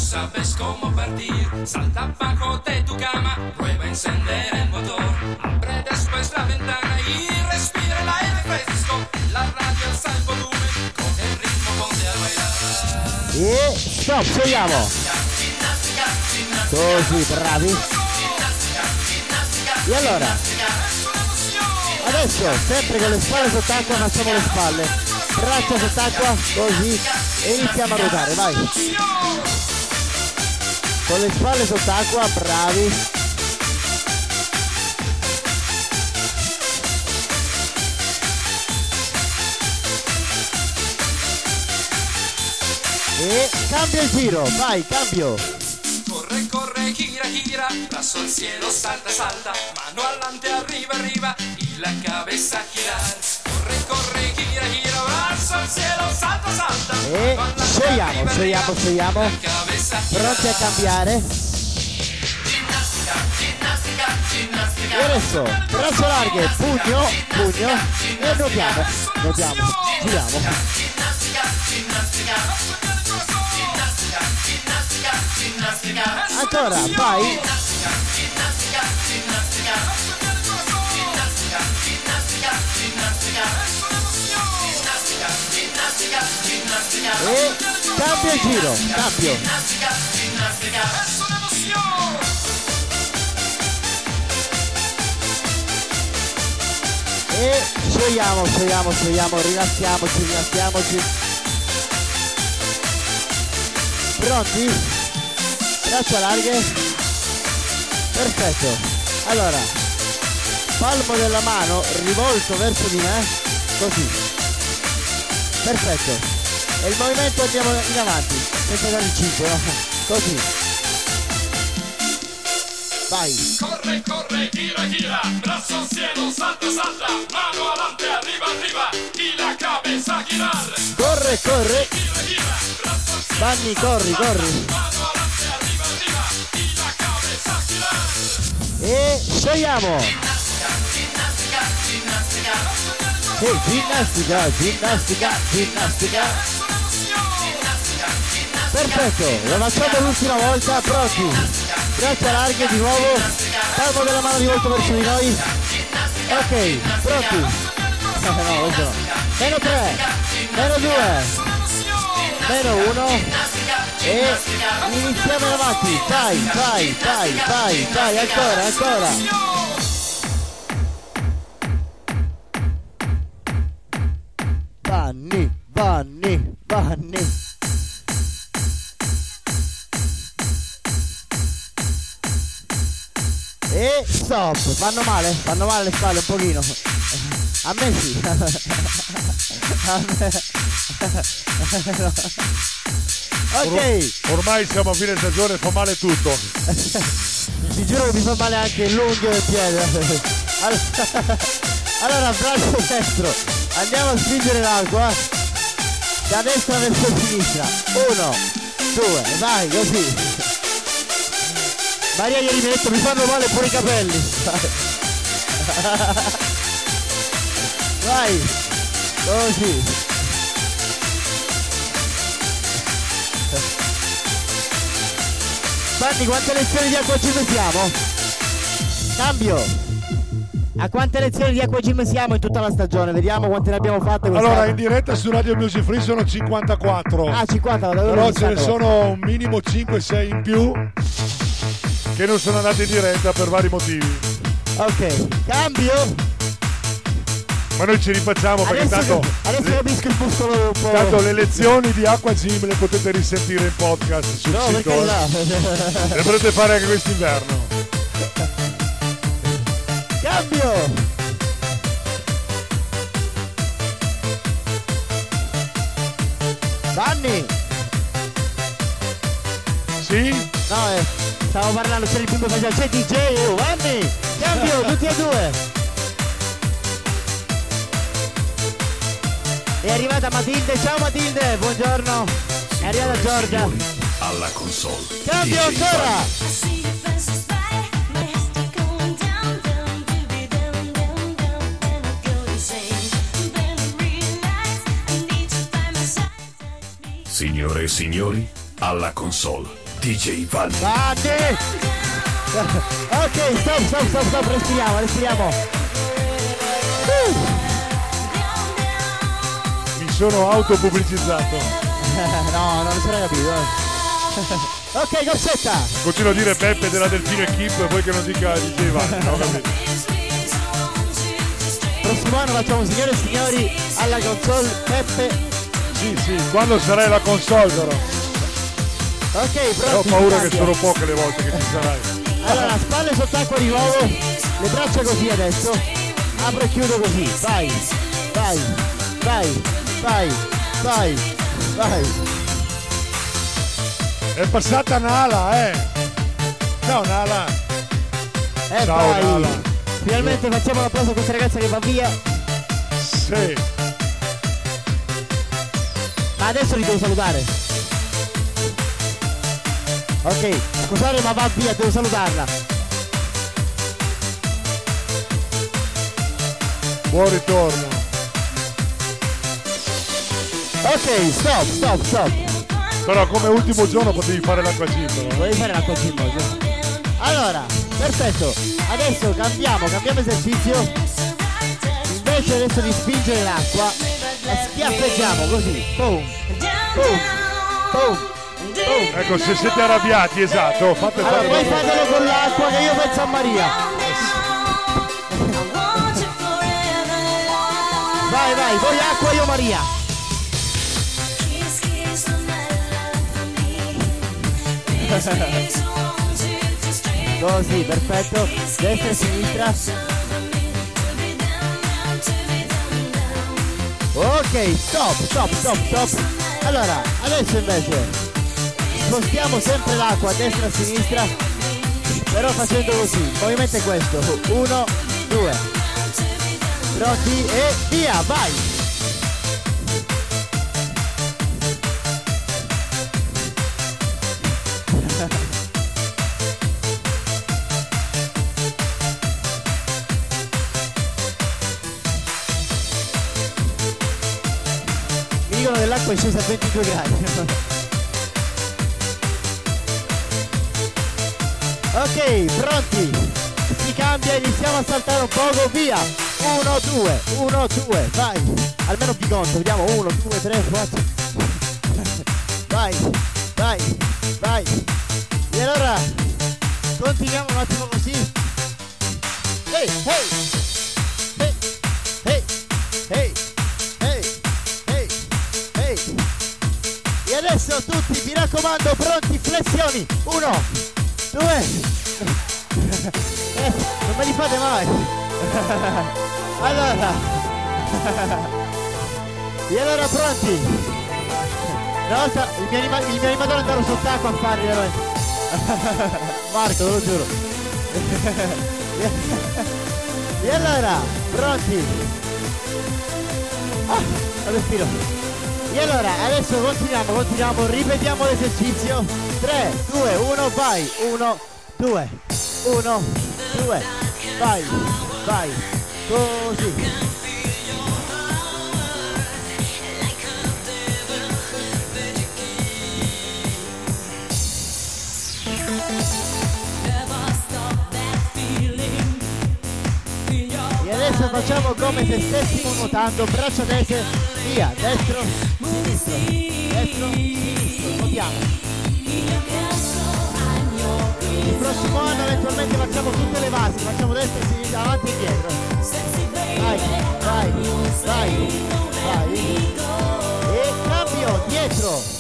Sabes 0.09 0.55
cómo 0.57 0.89
partir. 0.95 1.49
Salta 1.65 2.13
bajo 2.17 2.57
de 2.59 2.81
tu 2.83 2.95
cama, 2.95 3.37
prueba 3.57 3.83
a 3.83 3.87
encender 3.89 4.55
el 4.55 4.69
motor. 4.69 5.03
Abre 5.43 5.83
después 5.89 6.31
la 6.33 6.45
ventana 6.45 6.97
y 7.05 7.27
respira 7.51 8.01
el 8.01 8.07
aire 8.07 8.41
fresco. 8.45 9.05
La 9.33 9.41
radio 9.41 9.89
alza 9.91 10.09
el 10.15 10.23
volumen, 10.23 10.93
con 10.95 11.11
el 11.19 11.39
ritmo 11.39 11.71
ponte 11.77 12.07
a 12.07 12.13
bailar. 12.21 12.51
E 13.35 13.75
stop, 13.75 14.23
sciogliamo. 14.23 14.89
Così, 16.69 17.33
bravi. 17.33 17.77
E 19.87 19.95
allora, 19.95 20.37
adesso 22.07 22.49
sempre 22.65 22.97
con 22.97 23.09
le 23.09 23.19
spalle 23.19 23.49
sott'acqua 23.49 23.95
facciamo 23.97 24.31
le 24.31 24.39
spalle. 24.39 24.87
Braccia 25.35 25.79
sott'acqua, 25.79 26.37
così. 26.55 27.01
E 27.43 27.55
iniziamo 27.55 27.93
a 27.93 27.97
ruotare, 27.97 28.33
vai. 28.35 28.55
Con 31.07 31.21
le 31.21 31.31
spalle 31.31 31.65
sott'acqua, 31.65 32.27
bravi. 32.33 33.15
E 43.19 43.49
cambia 43.69 44.01
il 44.01 44.09
giro, 44.11 44.43
vai, 44.57 44.85
cambio. 44.85 45.35
Corre, 46.09 46.45
corre, 46.47 46.91
gira, 46.91 47.23
gira, 47.31 47.67
brazo 47.89 48.19
al 48.19 48.29
cielo, 48.29 48.69
salta, 48.69 49.09
salta, 49.09 49.53
mano 49.75 50.01
adelante, 50.07 50.51
arriba, 50.51 50.93
arriba, 50.93 51.35
y 51.57 51.77
la 51.77 51.93
cabeza 52.03 52.63
girar. 52.73 53.36
E 57.09 57.33
mano 57.35 57.53
adelante, 57.53 57.63
sciogliamo, 57.63 58.19
arriba, 58.19 58.31
sciogliamo, 58.31 58.69
arriba, 58.69 58.75
sciogliamo. 58.79 59.21
la 59.21 59.37
cabeza 59.39 59.97
a 59.97 60.01
girar. 60.07 60.23
Pronti 60.23 60.47
a 60.47 60.53
cambiare. 60.53 61.23
E 64.89 65.03
adesso, 65.03 65.43
braccia 65.43 66.07
larghe, 66.07 66.49
pugno, 66.57 67.09
pugno. 67.27 67.79
E 68.19 68.35
nuotiamo, 68.35 68.85
nuotiamo, 69.21 69.65
giriamo. 70.01 70.75
Ancora, 76.39 76.81
vai. 76.95 77.39
E 87.23 87.55
cambio 87.97 88.33
il 88.33 88.41
giro, 88.41 88.73
cambio. 88.93 89.37
E 97.39 97.63
sciogliamo, 97.89 98.45
sciogliamo, 98.45 98.91
sciogliamo, 98.91 99.41
rilassiamoci, 99.41 100.23
rilassiamoci. 100.23 101.25
pronti? 104.27 104.69
Braccia 105.87 106.19
larghe. 106.19 106.63
Perfetto. 108.11 108.77
Allora, 109.27 109.57
palmo 110.79 111.15
della 111.15 111.39
mano 111.41 111.81
rivolto 112.03 112.57
verso 112.57 112.87
di 112.87 112.97
me, 112.97 113.25
così. 113.79 114.26
Perfetto. 115.67 116.85
E 116.85 116.89
il 116.91 116.95
movimento 116.97 117.41
andiamo 117.41 117.69
in 117.71 117.99
avanti, 117.99 118.35
senza 118.67 118.89
dare 118.89 119.03
il 119.03 119.13
5, 119.13 119.49
no? 119.49 119.59
Così. 120.07 120.39
Vai. 123.09 123.57
Corre, 123.59 124.01
corre, 124.07 124.49
gira, 124.53 124.87
gira, 124.87 125.19
brazo 125.41 125.75
al 125.75 125.87
cielo, 125.93 126.31
salta, 126.31 126.71
salta, 126.71 127.07
mano 127.33 127.71
adelante, 127.71 128.05
arriba, 128.07 128.45
arriba, 128.45 128.89
y 129.15 129.35
la 129.35 129.55
cabeza 129.59 130.23
girar. 130.25 130.73
Corre, 130.95 131.39
corre. 131.43 131.87
Gira, 131.91 132.23
gira, 132.25 132.57
brazo 132.81 133.13
al 133.13 133.23
cielo, 133.27 133.39
Vanni, 133.45 133.73
corri, 133.73 134.11
corri. 134.13 134.65
mano 134.69 134.87
adelante, 134.87 135.43
arriba, 135.59 135.83
arriba, 135.83 136.23
y 136.53 136.75
la 136.77 136.93
cabeza 136.95 137.61
girar. 137.67 138.07
E 138.79 139.21
sciogliamo. 139.37 139.99
Sì, 139.99 140.15
ginnastica, 140.93 141.61
ginnastica, 141.85 142.86
ginnastica. 145.51 146.21
Perfetto, 148.71 149.57
lo 149.57 149.69
facciamo 149.69 150.05
l'ultima 150.05 150.35
volta, 150.35 150.81
pronti. 150.81 151.29
Braccia 151.97 152.31
larghe 152.31 152.67
di 152.67 152.77
nuovo, 152.77 153.19
palmo 153.75 154.03
della 154.03 154.21
mano 154.21 154.37
rivolto 154.37 154.69
verso 154.69 154.91
di 154.91 155.01
noi. 155.01 155.37
Ok, 156.29 156.77
pronti. 157.03 157.37
no, 158.25 158.33
no. 158.33 158.91
Meno 159.39 159.57
3, 159.59 159.97
meno 160.55 160.77
2, 160.77 160.91
meno 162.47 162.75
1 162.89 163.07
e 164.01 164.37
iniziamo 164.91 165.45
in 165.45 165.53
avanti. 165.53 166.01
Vai, 166.07 166.37
vai, 166.53 166.95
vai, 167.03 167.31
vai, 167.33 167.87
vai, 167.93 168.17
ancora, 168.17 168.65
ancora. 168.65 169.46
Stop, 184.27 184.57
fanno 184.57 185.01
male, 185.03 185.33
fanno 185.43 185.65
male 185.65 185.85
le 185.85 185.91
spalle 185.95 186.19
un 186.19 186.25
pochino. 186.25 186.59
A 187.63 187.73
me 187.79 187.93
sì. 187.97 188.19
A 189.87 190.03
me. 190.19 190.29
Ok, 193.49 193.71
Or- 193.71 194.39
ormai 194.39 194.67
siamo 194.69 194.89
a 194.89 194.93
fine 194.93 195.15
stagione, 195.15 195.57
fa 195.57 195.69
male 195.69 195.97
tutto. 195.97 196.37
ti 197.73 197.85
giuro 197.85 198.03
che 198.03 198.11
mi 198.17 198.21
fa 198.21 198.35
male 198.37 198.55
anche 198.55 198.89
l'unghio 198.89 199.29
del 199.29 199.41
piede. 199.43 199.81
Allora, 200.61 200.81
allora 202.01 202.31
braccio 202.37 202.83
destro, 202.85 203.33
andiamo 203.75 204.11
a 204.11 204.17
spingere 204.17 204.59
l'acqua 204.59 205.13
da 206.27 206.41
destra 206.41 206.77
verso 206.77 207.15
sinistra. 207.17 207.65
Uno, 208.09 208.35
due, 208.93 209.23
vai 209.39 209.67
così. 209.69 210.26
Maria 212.17 212.39
ha 212.39 212.41
detto 212.41 212.89
mi 212.89 212.97
fanno 212.97 213.25
male 213.25 213.45
pure 213.53 213.67
i 213.67 213.69
capelli. 213.69 214.23
Vai, 218.05 218.41
così. 219.23 219.83
Fanni, 225.97 226.25
quante 226.25 226.53
lezioni 226.53 226.89
di 226.89 226.95
acqua 226.95 227.17
gym 227.17 227.45
siamo? 227.45 227.91
Cambio. 229.15 229.85
A 230.79 230.89
quante 230.89 231.19
lezioni 231.19 231.53
di 231.53 231.59
acqua 231.59 231.79
gym 231.79 232.01
siamo 232.03 232.33
in 232.33 232.39
tutta 232.39 232.61
la 232.61 232.71
stagione? 232.71 233.11
Vediamo 233.11 233.47
quante 233.47 233.69
ne 233.69 233.75
abbiamo 233.75 233.99
fatte 233.99 234.29
quest'anno. 234.29 234.53
Allora, 234.53 234.65
in 234.67 234.75
diretta 234.75 235.13
su 235.13 235.29
Radio 235.29 235.55
Music 235.55 235.83
Free 235.83 236.01
sono 236.01 236.25
54. 236.25 237.25
Ah, 237.27 237.45
50, 237.45 237.93
l'avevo 237.93 238.13
Però 238.13 238.31
ce 238.31 238.47
ne 238.47 238.57
sono 238.57 239.09
un 239.09 239.19
minimo 239.19 239.57
5-6 239.57 240.29
in 240.29 240.41
più 240.41 240.71
che 242.17 242.25
non 242.25 242.39
sono 242.39 242.57
andati 242.57 242.81
in 242.81 242.89
diretta 242.89 243.31
per 243.31 243.47
vari 243.47 243.69
motivi. 243.69 244.17
Ok, 244.75 245.27
cambio. 245.47 246.15
Ma 247.77 247.85
noi 247.85 248.01
ci 248.01 248.11
rifacciamo 248.11 248.63
perché 248.63 248.81
Adesso, 248.95 249.19
tanto, 249.19 249.27
adesso 249.43 249.75
capisco 249.75 250.07
il 250.07 250.15
muscolo 250.17 250.53
un 250.73 250.81
po'. 250.81 250.89
tanto 250.91 251.21
le 251.21 251.31
lezioni 251.33 251.93
di 251.93 252.05
Acqua 252.07 252.33
Gym 252.33 252.65
le 252.65 252.73
potete 252.73 253.11
risentire 253.11 253.65
in 253.65 253.75
podcast 253.75 254.35
sul 254.35 254.51
No, 254.51 254.67
sito. 254.75 254.89
eh. 254.91 256.15
Le 256.15 256.21
potrete 256.23 256.51
fare 256.51 256.73
anche 256.73 256.85
quest'inverno. 256.87 257.65
Cambio. 260.23 261.05
Vanni. 266.95 267.45
Sì? 270.01 270.29
No, 270.69 270.89
eh, 270.95 271.05
stavo 271.47 271.73
parlando, 271.73 272.05
c'era 272.05 272.19
il 272.19 272.25
primo 272.25 272.47
faceva 272.47 272.73
c'è 272.73 272.89
DJ, 272.89 273.55
Vanni. 273.55 274.11
Cambio, 274.39 274.81
tutti 274.81 275.05
e 275.05 275.15
due. 275.15 275.51
È 279.81 279.91
arrivata 279.91 280.29
Matilde, 280.31 280.77
ciao 280.79 280.97
Matilde, 280.99 281.57
buongiorno. 281.57 282.25
È 282.79 282.87
arrivata 282.87 283.21
Giorgia. 283.21 283.69
Alla 284.19 284.49
console. 284.51 285.23
Cambio 285.25 285.61
ancora. 285.61 286.45
Signore 297.23 297.83
e 297.83 297.87
signori, 297.87 298.49
alla 298.79 299.13
console. 299.13 299.86
DJ 299.99 300.45
Vanni. 300.47 300.75
Vanni. 300.79 301.57
Ok, 303.09 303.59
stop, 303.59 303.81
stop, 303.87 304.07
stop, 304.07 304.23
stop, 304.27 304.47
respiriamo, 304.47 304.99
respiriamo. 304.99 305.47
Uh, 307.05 307.35
Mi 309.99 310.09
sono 310.11 310.49
autopubblicizzato. 310.51 311.55
no, 312.53 312.83
non 312.83 313.01
si 313.01 313.07
era 313.09 313.19
capito. 313.19 313.51
eh. 313.51 313.65
ok, 314.99 315.25
corsetta. 315.29 315.73
Continuo 316.03 316.31
a 316.31 316.33
dire 316.33 316.55
Beppe 316.55 316.89
della 316.89 317.07
Delfino 317.07 317.43
Equip 317.43 317.79
e 317.79 317.85
poi 317.85 318.01
che 318.03 318.11
non 318.11 318.23
dica 318.23 318.53
DJ 318.57 318.89
Vanni. 318.91 319.23
No, 319.25 319.37
capito? 319.37 319.69
Prossimo 322.01 322.37
anno 322.37 322.51
facciamo 322.53 322.85
signore 322.85 323.11
e 323.11 323.15
signori 323.15 323.71
alla 323.97 324.17
console 324.19 324.67
Peppe. 324.85 325.29
Sì, 325.93 326.15
sì, 326.23 326.35
quando 326.51 326.79
sarai 326.79 327.09
la 327.09 327.19
console 327.19 327.71
però. 327.73 328.16
Ok, 329.39 329.55
Eh, 329.55 329.93
Ho 329.93 330.01
paura 330.01 330.39
che 330.39 330.55
sono 330.55 330.71
poche 330.71 331.05
le 331.05 331.13
volte 331.13 331.43
che 331.43 331.51
ci 331.51 331.65
sarai. 331.71 331.99
Allora, 332.45 332.77
spalle 332.79 333.13
sott'acqua 333.13 333.57
di 333.59 333.67
nuovo, 333.67 333.99
le 334.01 334.67
braccia 334.69 335.01
così 335.03 335.29
adesso. 335.29 335.71
Apro 336.43 336.61
e 336.61 336.69
chiudo 336.69 336.99
così. 336.99 337.23
Vai, 337.41 337.71
vai, 338.33 338.59
vai, 339.23 339.63
vai, 340.01 340.31
vai, 340.81 341.15
vai. 341.75 342.03
È 344.33 344.47
passata 344.47 344.97
Nala, 344.97 345.69
eh. 345.69 345.77
Ciao 346.85 347.05
Nala. 347.05 347.45
E 348.69 348.85
Ciao, 348.85 349.07
vai. 349.07 349.23
Nala. 349.23 349.61
Finalmente 350.03 350.49
facciamo 350.49 350.79
un 350.79 350.85
applauso 350.85 351.11
a 351.11 351.13
questa 351.13 351.31
ragazza 351.33 351.59
che 351.59 351.67
va 351.67 351.79
via. 351.79 352.09
Sì. 352.99 353.53
Ma 356.37 356.47
adesso 356.47 356.75
li 356.75 356.83
devo 356.85 356.97
salutare. 356.97 357.66
Ok, 360.27 360.59
scusate 360.87 361.21
ma 361.21 361.31
va 361.31 361.49
via, 361.53 361.73
devo 361.73 361.89
salutarla. 361.89 362.45
Buon 367.09 367.29
ritorno. 367.29 367.87
Ok, 370.83 371.31
stop, 371.31 371.63
stop, 371.71 372.03
stop. 372.03 372.31
Però 373.05 373.25
come 373.27 373.47
ultimo 373.47 373.87
giorno 373.87 374.11
potevi 374.11 374.41
fare 374.41 374.61
l'acqua 374.61 374.85
no? 374.85 375.35
Volevi 375.37 375.55
fare 375.55 375.71
l'acqua 375.71 375.93
oggi? 375.93 376.13
Allora, 377.19 377.63
perfetto. 377.97 378.53
Adesso 378.91 379.33
cambiamo, 379.33 379.87
cambiamo 379.87 380.19
esercizio. 380.19 380.91
Invece 382.17 382.55
adesso 382.55 382.81
di 382.81 382.91
spingere 382.91 383.43
l'acqua, 383.43 383.93
la 384.43 384.57
schiaffeggiamo 384.71 385.47
così. 385.47 385.85
Boom, 385.95 386.21
boom, 386.93 387.19
boom, 387.93 388.35
boom. 388.87 389.19
Ecco, 389.19 389.37
se 389.37 389.55
siete 389.55 389.81
arrabbiati, 389.81 390.41
esatto, 390.41 390.95
fate 390.95 391.19
Allora, 391.19 391.35
fare 391.35 391.47
poi 391.47 391.65
fatelo 391.65 392.05
con 392.05 392.25
l'acqua 392.25 392.67
che 392.69 392.81
io 392.83 392.95
penso 392.95 393.21
a 393.21 393.25
Maria. 393.25 393.65
Vai, 398.31 398.55
vai, 398.55 398.77
voi 398.77 398.97
acqua, 398.97 399.31
io 399.33 399.45
Maria. 399.45 399.79
Così, 407.39 407.83
perfetto. 407.83 408.47
Destra 408.79 409.09
e 409.09 409.13
sinistra. 409.13 409.73
Ok, 414.13 414.75
stop, 414.75 415.15
stop, 415.23 415.53
stop, 415.53 415.77
stop. 415.85 416.09
Allora, 416.63 417.01
adesso 417.21 417.57
invece 417.57 418.26
spostiamo 419.07 419.59
sempre 419.61 419.95
l'acqua 419.95 420.31
a 420.31 420.33
destra 420.33 420.65
e 420.65 420.67
a 420.67 420.71
sinistra, 420.71 421.25
però 422.31 422.49
facendo 422.49 422.91
così. 422.91 423.31
È 423.39 423.81
questo. 423.81 424.19
Uno, 424.49 424.85
due. 425.29 425.55
Pronti 426.97 427.45
e 427.45 427.73
via, 427.89 428.21
vai! 428.25 428.51
Mi 445.47 445.57
dicono 445.57 445.77
che 445.77 445.85
l'acqua 445.85 446.11
è 446.13 446.17
scesa 446.17 446.39
a 446.39 446.41
22 446.41 446.81
gradi. 446.83 447.76
Ok, 451.97 452.45
pronti? 452.57 453.09
Si 453.83 453.93
cambia, 453.93 454.35
iniziamo 454.35 454.77
a 454.77 454.83
saltare 454.83 455.21
un 455.21 455.27
poco, 455.27 455.69
via! 455.71 455.97
1, 456.37 456.79
2, 456.91 457.21
1, 457.37 457.67
2, 457.85 458.09
vai! 458.13 458.41
Almeno 458.85 459.15
ti 459.15 459.27
conto, 459.27 459.57
vediamo, 459.57 459.83
1, 459.83 460.11
2, 460.23 460.41
3, 460.41 460.63
4. 460.69 461.03
Vai, 462.67 462.93
vai, 463.55 463.97
vai! 464.39 464.63
E 465.51 465.61
allora, 465.61 465.99
continuiamo 466.99 467.47
un 467.49 467.57
attimo 467.57 467.87
così. 467.87 468.11
Ehi, 469.71 469.89
ehi! 470.05 470.55
Ehi, 471.37 471.55
ehi, 472.23 473.31
ehi, 473.99 474.21
ehi, 474.87 475.07
ehi! 475.81 476.15
E 477.25 477.35
adesso 477.35 477.81
tutti, 477.83 478.21
mi 478.25 478.33
raccomando, 478.33 478.93
pronti, 478.95 479.39
flessioni! 479.41 480.05
Uno, 480.25 480.86
due, 481.37 481.57
eh, 483.55 483.73
non 484.07 484.15
me 484.17 484.25
li 484.25 484.33
fate 484.33 484.57
mai! 484.57 484.87
allora, 486.61 487.13
e 489.69 489.79
allora 489.79 490.07
pronti? 490.07 490.59
Una 492.07 492.17
volta 492.17 492.47
il 492.57 492.67
mio, 492.69 492.79
anima- 492.79 492.99
il 492.99 493.19
mio 493.19 493.27
animatore 493.27 493.57
è 493.57 493.59
andato 493.59 493.83
sott'acqua 493.83 494.29
a 494.29 494.33
farli 494.33 494.65
veramente. 494.65 494.97
Marco, 496.53 496.73
te 496.75 496.83
lo 496.83 497.01
giuro. 497.03 497.25
e 500.43 500.49
allora, 500.49 500.99
pronti? 501.31 501.83
Ah, 503.87 504.01
respiro. 504.51 505.26
E 505.77 505.79
allora, 505.79 506.11
adesso 506.25 506.55
continuiamo, 506.55 507.13
continuiamo, 507.13 507.67
ripetiamo 507.67 508.25
l'esercizio. 508.25 509.05
3, 509.41 509.71
2, 509.91 510.15
1, 510.15 510.49
vai. 510.55 510.91
1, 511.13 511.39
2, 511.75 512.09
1, 512.63 513.03
2, 513.63 513.83
vai, 514.39 514.63
vai. 515.23 515.51
Così. 516.07 517.16
Adesso 531.27 531.29
facciamo 531.29 531.73
come 531.73 532.05
se 532.05 532.21
stessimo 532.21 532.73
nuotando, 532.75 533.25
braccia 533.25 533.63
tese, 533.63 534.01
via, 534.45 534.73
destro, 534.79 535.21
sinistro, 535.61 536.13
destro, 536.69 537.11
sinistro, 537.11 537.95
nuotiamo. 537.97 538.39
Il 541.19 541.55
prossimo 541.59 541.99
anno 541.99 542.23
eventualmente 542.23 542.75
facciamo 542.77 543.09
tutte 543.09 543.39
le 543.39 543.49
basi, 543.49 543.79
facciamo 543.79 544.13
destra 544.13 544.47
sinistra, 544.47 544.81
avanti 544.81 545.07
e 545.07 545.11
indietro. 545.11 545.49
Vai, 546.61 546.79
vai, 547.19 547.51
vai, 548.05 548.31
vai. 549.03 549.33
E 550.53 550.73
cambio, 550.87 551.43
dietro. 551.47 552.17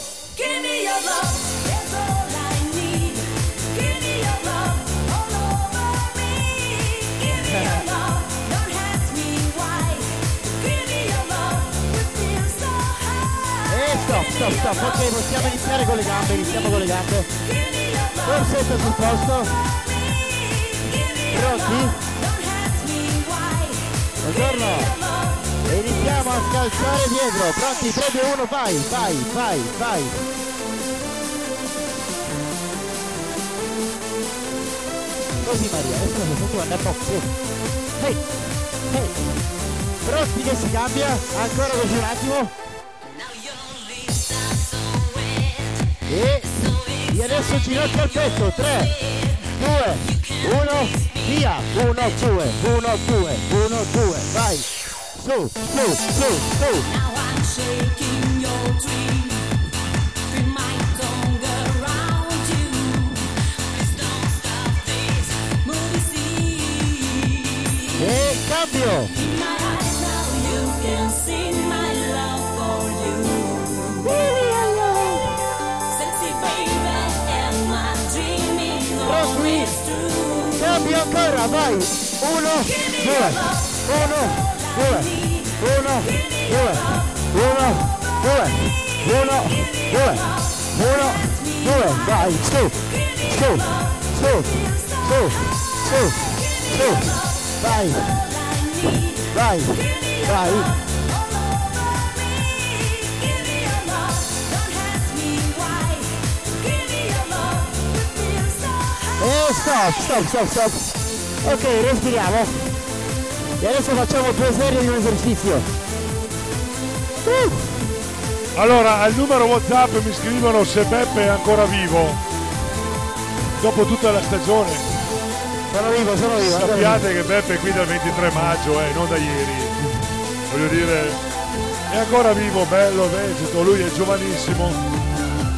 Stop, 14.37 14.53
stop. 14.53 14.83
Ok, 14.83 15.09
possiamo 15.09 15.47
iniziare 15.47 15.85
con 15.85 15.95
le 15.95 16.03
gambe, 16.03 16.33
iniziamo 16.33 16.69
con 16.69 16.79
le 16.79 16.85
gambe. 16.85 17.25
Corsetto 18.25 18.77
sul 18.77 18.93
posto. 18.93 19.47
Pronti? 21.33 22.05
Buongiorno. 24.21 25.05
E 25.69 25.75
iniziamo 25.75 26.29
a 26.29 26.41
scalzare 26.49 27.07
dietro. 27.07 27.51
Pronti? 27.59 27.93
3, 27.93 28.05
2, 28.11 28.21
1, 28.33 28.45
vai, 28.45 28.85
vai, 28.89 29.25
vai, 29.33 29.61
vai. 29.77 30.03
Così 35.45 35.69
Maria, 35.71 35.95
adesso 35.95 36.17
lo 36.17 36.47
tu 36.47 36.59
andare 36.59 36.81
a 36.81 36.83
box. 36.83 36.97
Ehi, 38.03 38.17
ehi. 38.93 39.07
Pronti 40.05 40.41
che 40.43 40.55
si 40.55 40.71
cambia? 40.71 41.07
Ancora 41.07 41.69
così 41.69 41.93
un 41.93 42.03
attimo. 42.03 42.65
E, 46.09 46.41
e 47.15 47.23
adesso 47.23 47.59
ginocchio 47.59 48.01
al 48.01 48.09
petto. 48.09 48.53
3, 48.55 48.95
2, 49.59 49.97
1, 50.53 50.89
via. 51.27 51.59
1, 51.75 51.93
2, 51.93 52.51
1, 52.63 52.97
2, 53.07 53.35
1, 53.51 53.85
2, 53.91 54.19
vai. 54.31 54.55
Su, 54.55 55.49
su, 55.49 55.95
su, 55.95 56.29
su. 56.57 56.71
Now 56.93 57.11
I'm 57.15 57.43
Cambio 80.77 81.01
ancora, 81.01 81.47
vai. 81.47 81.73
1, 81.73 81.79
2, 81.79 81.87
1, 82.37 82.61
2, 84.77 85.01
1, 85.17 85.81
2, 86.49 86.77
1, 87.33 87.81
2, 88.21 88.45
1, 89.07 89.33
2, 89.91 90.19
1, 90.77 91.17
2, 91.63 91.89
vai, 92.05 92.31
su, 92.31 92.61
su, 93.33 93.51
su, 94.19 94.33
su, 95.07 95.21
su, 95.87 96.01
su, 96.77 96.89
vai, 97.63 97.87
vai, 99.33 99.59
vai. 100.27 100.96
Stop, 109.49 109.93
stop, 109.97 110.25
stop, 110.27 110.47
stop. 110.47 111.53
Ok, 111.53 111.63
respiriamo. 111.89 112.45
E 113.61 113.65
adesso 113.65 113.91
facciamo 113.95 114.31
due 114.33 114.53
serie 114.53 114.81
di 114.81 114.87
un 114.87 114.95
esercizio. 114.95 115.55
Uh, 117.23 117.51
Allora, 118.55 118.99
al 118.99 119.13
numero 119.13 119.45
WhatsApp 119.45 119.93
mi 120.03 120.13
scrivono 120.13 120.65
se 120.65 120.83
Beppe 120.83 121.21
è 121.21 121.27
ancora 121.27 121.63
vivo. 121.63 122.13
Dopo 123.61 123.85
tutta 123.85 124.11
la 124.11 124.21
stagione. 124.21 124.69
sono 125.71 125.89
vivo, 125.91 126.17
sono 126.17 126.35
vivo. 126.35 126.59
Sappiate 126.59 127.13
che 127.13 127.21
Beppe 127.21 127.53
è 127.53 127.59
qui 127.59 127.71
dal 127.71 127.85
23 127.85 128.31
maggio, 128.31 128.81
eh, 128.81 128.91
non 128.93 129.07
da 129.07 129.15
ieri. 129.15 129.53
Voglio 130.51 130.67
dire, 130.67 131.09
è 131.91 131.97
ancora 131.97 132.33
vivo, 132.33 132.65
bello, 132.65 133.09
vegeto, 133.09 133.63
lui 133.63 133.79
è 133.79 133.91
giovanissimo, 133.93 134.71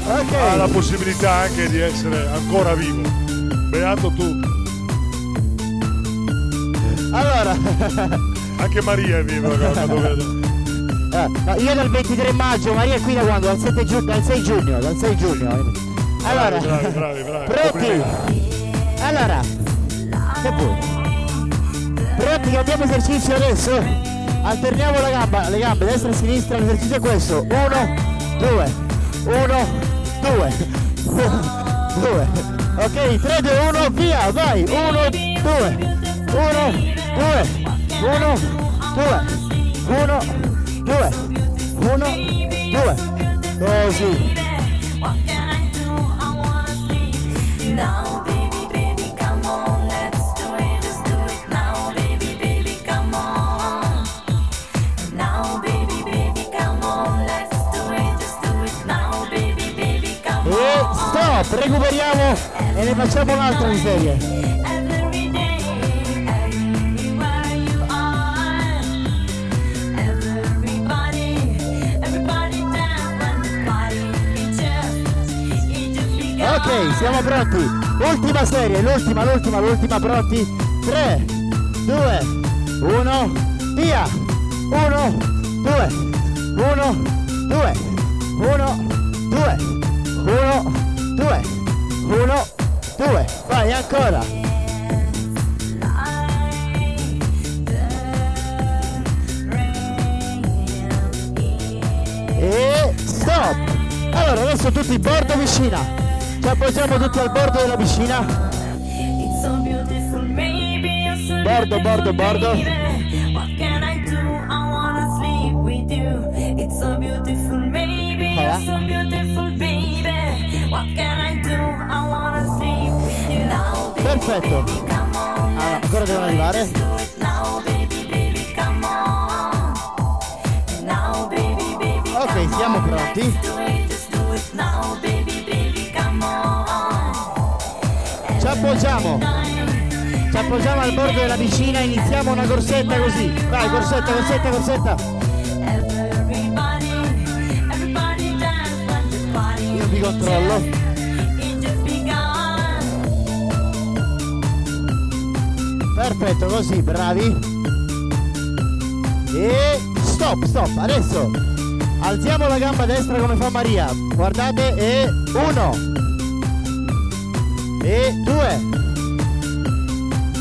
vivo. 0.03 0.37
ha 0.37 0.55
la 0.55 0.67
possibilità 0.67 1.31
anche 1.31 1.67
di 1.69 1.79
essere 1.79 2.27
ancora 2.27 2.75
vivo. 2.75 3.28
Beato 3.69 4.11
tu, 4.15 4.39
allora, 7.11 7.55
anche 8.57 8.81
Maria 8.81 9.17
è 9.19 9.23
viva, 9.23 9.49
quando 9.49 9.95
vedo. 10.01 10.23
eh, 11.13 11.61
io 11.61 11.73
dal 11.75 11.89
23 11.89 12.31
maggio, 12.33 12.73
Maria 12.73 12.95
è 12.95 13.01
qui 13.01 13.13
da 13.13 13.21
quando? 13.21 13.47
Dal 13.47 13.57
7 13.59 13.85
giugno, 13.85 14.01
dal 14.05 14.23
6 14.23 14.43
giugno, 14.43 14.79
dal 14.79 14.95
6 14.95 15.15
giugno. 15.17 15.49
Allora, 16.23 16.57
bravi, 16.59 16.87
bravi, 16.89 17.23
bravi. 17.23 17.45
pronti? 17.53 18.03
Allora, 19.01 19.39
che 20.41 20.51
vuoi? 20.51 20.77
Pronti, 22.17 22.51
cambiamo 22.51 22.83
esercizio 22.83 23.35
adesso? 23.35 23.83
Alterniamo 24.43 24.99
la 24.99 25.09
gamba, 25.09 25.49
le 25.49 25.59
gambe, 25.59 25.85
destra 25.85 26.09
e 26.09 26.13
sinistra, 26.13 26.57
l'esercizio 26.57 26.95
è 26.95 26.99
questo. 26.99 27.41
Uno, 27.47 27.95
due, 28.39 28.71
uno, 29.25 29.67
due, 30.21 30.53
due. 31.99 32.57
Ok, 32.81 32.93
3, 32.93 33.41
2, 33.41 33.59
1, 33.71 33.89
via, 33.89 34.31
vai! 34.31 34.63
Uno, 34.63 35.09
due, 35.09 35.77
uno, 36.31 36.71
due, 37.17 37.43
uno, 37.99 38.35
due, 38.95 39.19
uno, 39.85 40.19
due, 40.85 41.09
uno, 41.75 42.07
due. 42.71 42.95
Così. 43.59 44.37
Recuperiamo 61.51 62.48
e 62.79 62.83
ne 62.85 62.95
facciamo 62.95 63.33
un'altra 63.33 63.67
di 63.67 63.77
serie. 63.77 64.17
Ok, 76.41 76.95
siamo 76.95 77.21
pronti. 77.21 77.57
Ultima 78.01 78.45
serie, 78.45 78.81
l'ultima, 78.81 79.25
l'ultima, 79.25 79.59
l'ultima, 79.59 79.99
pronti? 79.99 80.47
3, 80.85 81.25
2, 81.85 82.19
1, 82.79 83.33
via! 83.75 84.07
1, 84.71 85.17
2, 85.63 85.87
1, 86.55 87.03
2, 87.47 87.73
1, 88.39 88.77
2, 89.29 89.29
1, 89.29 89.29
2, 89.29 89.57
1, 90.23 91.15
2. 91.15 91.29
Vai 91.29 91.48
ancora. 93.89 94.21
E 102.41 102.93
stop! 102.95 103.55
Allora 104.13 104.41
adesso 104.41 104.71
tutti 104.71 104.99
bordo 104.99 105.33
piscina. 105.37 105.79
Ci 106.41 106.47
appoggiamo 106.47 106.97
tutti 106.97 107.19
al 107.19 107.31
bordo 107.31 107.59
della 107.59 107.75
piscina. 107.75 108.19
It's 108.21 109.41
so 109.41 109.55
beautiful, 109.63 110.21
maybe 110.21 110.87
you're 110.87 111.17
so 111.27 111.41
Bordo, 111.43 111.79
bordo, 111.81 112.13
bordo. 112.13 112.53
baby. 112.53 112.89
Perfetto. 124.09 124.63
Ah, 124.89 125.79
ancora 125.83 126.03
devono 126.03 126.25
arrivare. 126.25 126.67
Ok, 132.15 132.55
siamo 132.55 132.77
on, 132.77 132.83
pronti. 132.83 133.39
Ci 138.39 138.47
appoggiamo. 138.47 139.19
Ci 140.31 140.37
appoggiamo 140.37 140.81
al 140.81 140.93
bordo 140.93 141.19
della 141.19 141.35
piscina, 141.35 141.79
iniziamo 141.79 142.31
una 142.31 142.47
corsetta 142.47 142.99
così. 142.99 143.31
Vai, 143.47 143.69
corsetta, 143.69 144.11
corsetta, 144.11 144.49
corsetta. 144.49 144.95
Io 149.75 149.87
vi 149.87 149.99
controllo. 149.99 150.78
Perfetto, 156.09 156.47
così, 156.47 156.81
bravi. 156.81 157.37
E 159.31 159.79
stop, 160.01 160.43
stop, 160.45 160.71
adesso 160.79 161.29
alziamo 161.99 162.47
la 162.47 162.57
gamba 162.57 162.87
destra 162.87 163.19
come 163.19 163.35
fa 163.35 163.51
Maria. 163.51 163.87
Guardate, 164.15 164.75
e 164.75 165.07
uno. 165.33 165.71
E 167.83 168.13
due. 168.23 168.59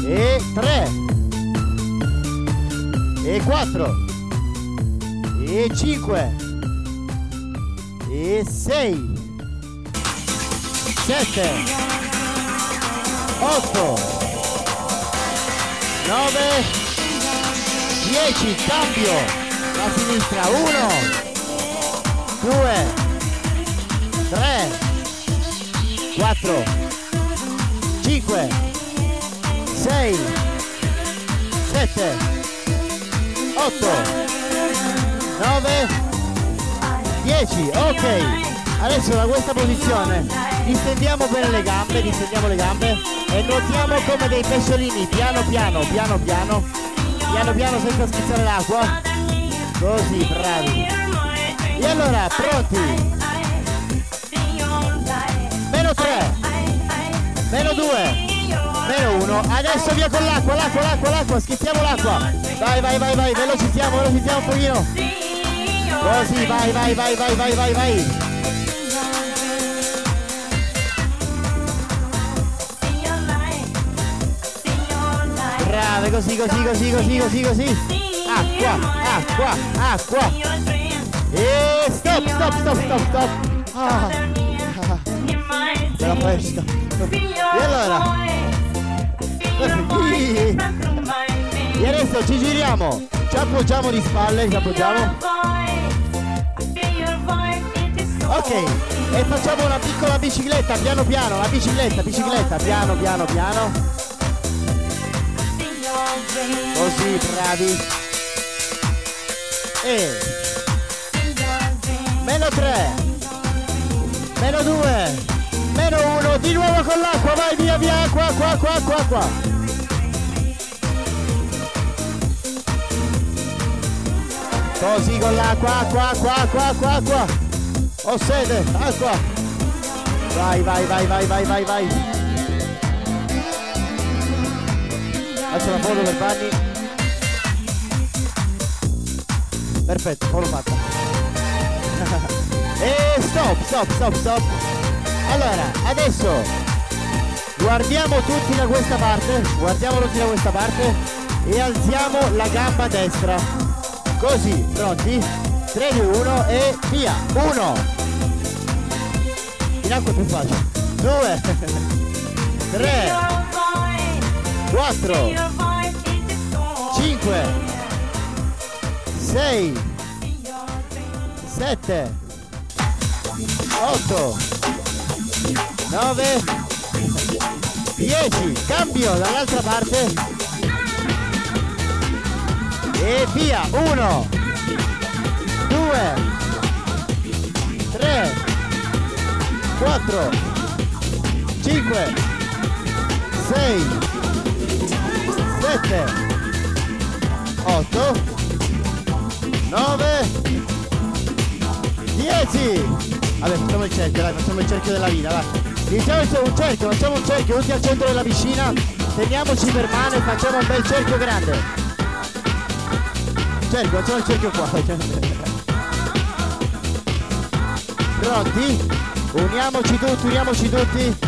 E 0.07 0.43
tre. 0.55 0.91
E 3.25 3.43
quattro. 3.45 3.95
E 5.45 5.71
cinque. 5.75 6.35
E 8.11 8.43
sei. 8.49 9.13
Sette. 11.05 11.51
Otto. 13.41 14.18
9 16.09 16.39
10 18.09 18.55
cambio. 18.67 19.13
La 19.77 19.91
sinistra 19.95 20.49
1 20.49 20.57
2 22.41 22.87
3 24.31 24.71
4 26.17 26.65
5 28.01 28.49
6 29.75 30.19
7 31.73 32.17
8 33.55 33.87
9 35.39 35.89
10 37.23 37.71
ok 37.75 38.05
adesso 38.81 39.11
da 39.11 39.27
questa 39.27 39.53
posizione 39.53 40.27
distendiamo 40.65 41.27
bene 41.27 41.51
le 41.51 41.63
gambe 41.63 42.01
distendiamo 42.01 42.49
le 42.49 42.57
gambe 42.57 43.18
e 43.39 43.43
nuotiamo 43.43 43.95
come 44.01 44.29
dei 44.29 44.43
pesciolini 44.43 45.07
piano 45.07 45.43
piano 45.49 45.81
piano 45.81 46.19
piano. 46.19 46.65
Piano 47.19 47.53
piano 47.53 47.79
senza 47.79 48.07
schizzare 48.07 48.43
l'acqua. 48.43 49.01
Così 49.79 50.25
bravi. 50.25 50.87
E 51.79 51.87
allora 51.87 52.27
pronti? 52.27 53.17
Meno 55.71 55.95
3 55.95 56.47
meno 57.51 57.73
2 57.73 57.87
meno 58.89 59.23
1 59.23 59.41
adesso 59.49 59.95
via 59.95 60.11
con 60.11 60.23
l'acqua 60.25 60.55
l'acqua 60.55 60.83
l'acqua 60.83 61.11
l'acqua. 61.11 61.41
Schizziamo 61.41 61.81
l'acqua. 61.81 62.33
Vai 62.59 62.81
vai 62.81 62.99
vai 62.99 63.15
vai. 63.15 63.35
Velocizziamo 63.35 63.97
velocizziamo 63.99 64.39
un 64.39 64.45
pochino. 64.45 64.87
Così 66.01 66.45
vai 66.47 66.73
vai 66.73 66.95
vai 66.95 67.15
vai 67.15 67.35
vai 67.37 67.55
vai 67.55 67.73
vai 67.73 68.28
brave 75.99 76.11
così 76.11 76.37
così 76.37 76.63
così 76.63 76.91
così 76.93 77.19
così 77.19 77.43
così. 77.43 77.77
Acqua 78.29 78.79
acqua 79.17 79.57
acqua. 79.79 80.33
E 81.33 81.91
stop 81.91 82.29
stop 82.29 82.59
stop 82.61 82.81
stop 82.85 83.09
stop. 83.09 83.29
Ah, 83.75 84.09
ah, 84.89 84.99
bella 85.97 86.15
fresca. 86.17 86.63
E 87.11 87.65
allora? 87.65 88.17
E 91.81 91.89
adesso 91.89 92.27
ci 92.27 92.39
giriamo. 92.39 93.07
Ci 93.29 93.37
appoggiamo 93.37 93.91
di 93.91 94.01
spalle 94.01 94.49
ci 94.49 94.57
appoggiamo. 94.57 95.17
Ok 98.27 98.87
e 99.11 99.25
facciamo 99.25 99.65
una 99.65 99.79
piccola 99.79 100.19
bicicletta 100.19 100.77
piano 100.77 101.03
piano 101.03 101.39
la 101.39 101.49
bicicletta 101.49 102.03
bicicletta 102.03 102.57
piano 102.57 102.95
piano 102.95 103.25
piano 103.25 103.98
così 106.75 107.19
bravi. 107.33 107.79
E 109.85 110.19
meno 112.25 112.49
3 112.49 112.95
meno 114.41 114.63
2 114.63 115.15
meno 115.75 116.17
1 116.19 116.39
di 116.39 116.53
nuovo 116.53 116.83
con 116.83 117.01
l'acqua 117.01 117.35
vai 117.35 117.57
via 117.57 117.79
via 117.79 118.09
qua 118.11 118.33
qua 118.37 118.57
qua 118.57 118.81
qua 118.85 119.05
qua. 119.09 119.27
Così 124.81 125.19
con 125.19 125.35
l'acqua 125.35 125.87
qua 125.91 126.13
qua 126.19 126.47
qua 126.51 126.75
qua 126.79 127.01
qua. 127.05 127.27
Ho 128.05 128.19
sede 128.19 128.63
acqua. 128.79 129.19
Vai 130.35 130.63
vai 130.63 130.85
vai 130.87 131.07
vai 131.07 131.27
vai 131.27 131.45
vai 131.45 131.65
vai 131.65 132.18
faccio 135.51 135.71
la 135.71 135.79
foto 135.79 136.03
per 136.03 136.17
Vanni 136.17 136.49
perfetto 139.87 140.27
foto 140.27 140.47
fatta 140.47 140.73
e 142.85 143.21
stop 143.21 143.57
stop 143.65 143.91
stop 143.93 144.15
stop 144.15 144.43
Allora, 145.31 145.71
adesso 145.85 146.43
guardiamo 147.59 148.17
tutti 148.23 148.57
da 148.57 148.67
questa 148.67 148.97
parte, 148.97 149.43
guardiamo 149.59 150.01
tutti 150.01 150.19
da 150.19 150.25
questa 150.25 150.51
parte 150.51 150.95
e 151.47 151.61
alziamo 151.61 152.35
la 152.35 152.49
gamba 152.49 152.89
destra. 152.89 153.37
Così, 154.19 154.67
pronti? 154.73 155.23
3, 155.73 155.93
2, 155.93 156.07
1 156.07 156.47
e 156.47 156.77
via! 156.91 157.15
1 157.35 157.75
In 159.83 159.93
acqua 159.93 160.11
è 160.11 160.15
più 160.15 160.25
facile. 160.25 160.57
2 161.03 161.41
3 162.73 163.37
4 164.71 165.35
5 166.95 167.45
6 169.19 169.73
7 171.57 172.15
8 173.81 174.37
9 175.91 176.43
10 177.97 178.53
cambio 178.67 179.15
dall'altra 179.15 179.61
parte. 179.61 180.15
E 183.01 183.27
via. 183.33 183.67
1 183.71 184.29
2 185.69 186.15
3 187.93 188.35
4 189.79 190.31
5 191.63 192.15
6 193.49 194.18
7 195.69 196.05
8 197.65 198.13
9 199.69 200.29
10 202.17 202.85
Vabbè 203.39 203.55
facciamo 203.55 203.85
il 203.85 203.93
cerchio 203.93 204.23
dai 204.23 204.33
facciamo 204.33 204.61
il 204.61 204.67
cerchio 204.67 204.93
della 204.93 205.09
vita 205.09 205.29
vai 205.29 205.45
Iniziamo 205.89 206.21
un 206.21 206.57
cerchio 206.57 206.91
facciamo 206.91 207.17
un 207.17 207.25
cerchio 207.27 207.59
tutti 207.59 207.73
al 207.73 207.83
centro 207.83 208.07
della 208.07 208.23
piscina. 208.23 208.73
Teniamoci 209.15 209.71
per 209.71 209.89
mano 209.91 210.15
e 210.17 210.21
facciamo 210.21 210.59
un 210.59 210.67
bel 210.67 210.85
cerchio 210.85 211.17
grande. 211.17 211.59
Cerchio 213.71 213.99
facciamo 213.99 214.19
il 214.19 214.25
cerchio 214.25 214.51
qua. 214.51 214.69
Pronti? 218.21 218.97
uniamoci 219.33 219.99
tutti 219.99 220.27
uniamoci 220.27 220.71
tutti 220.71 221.28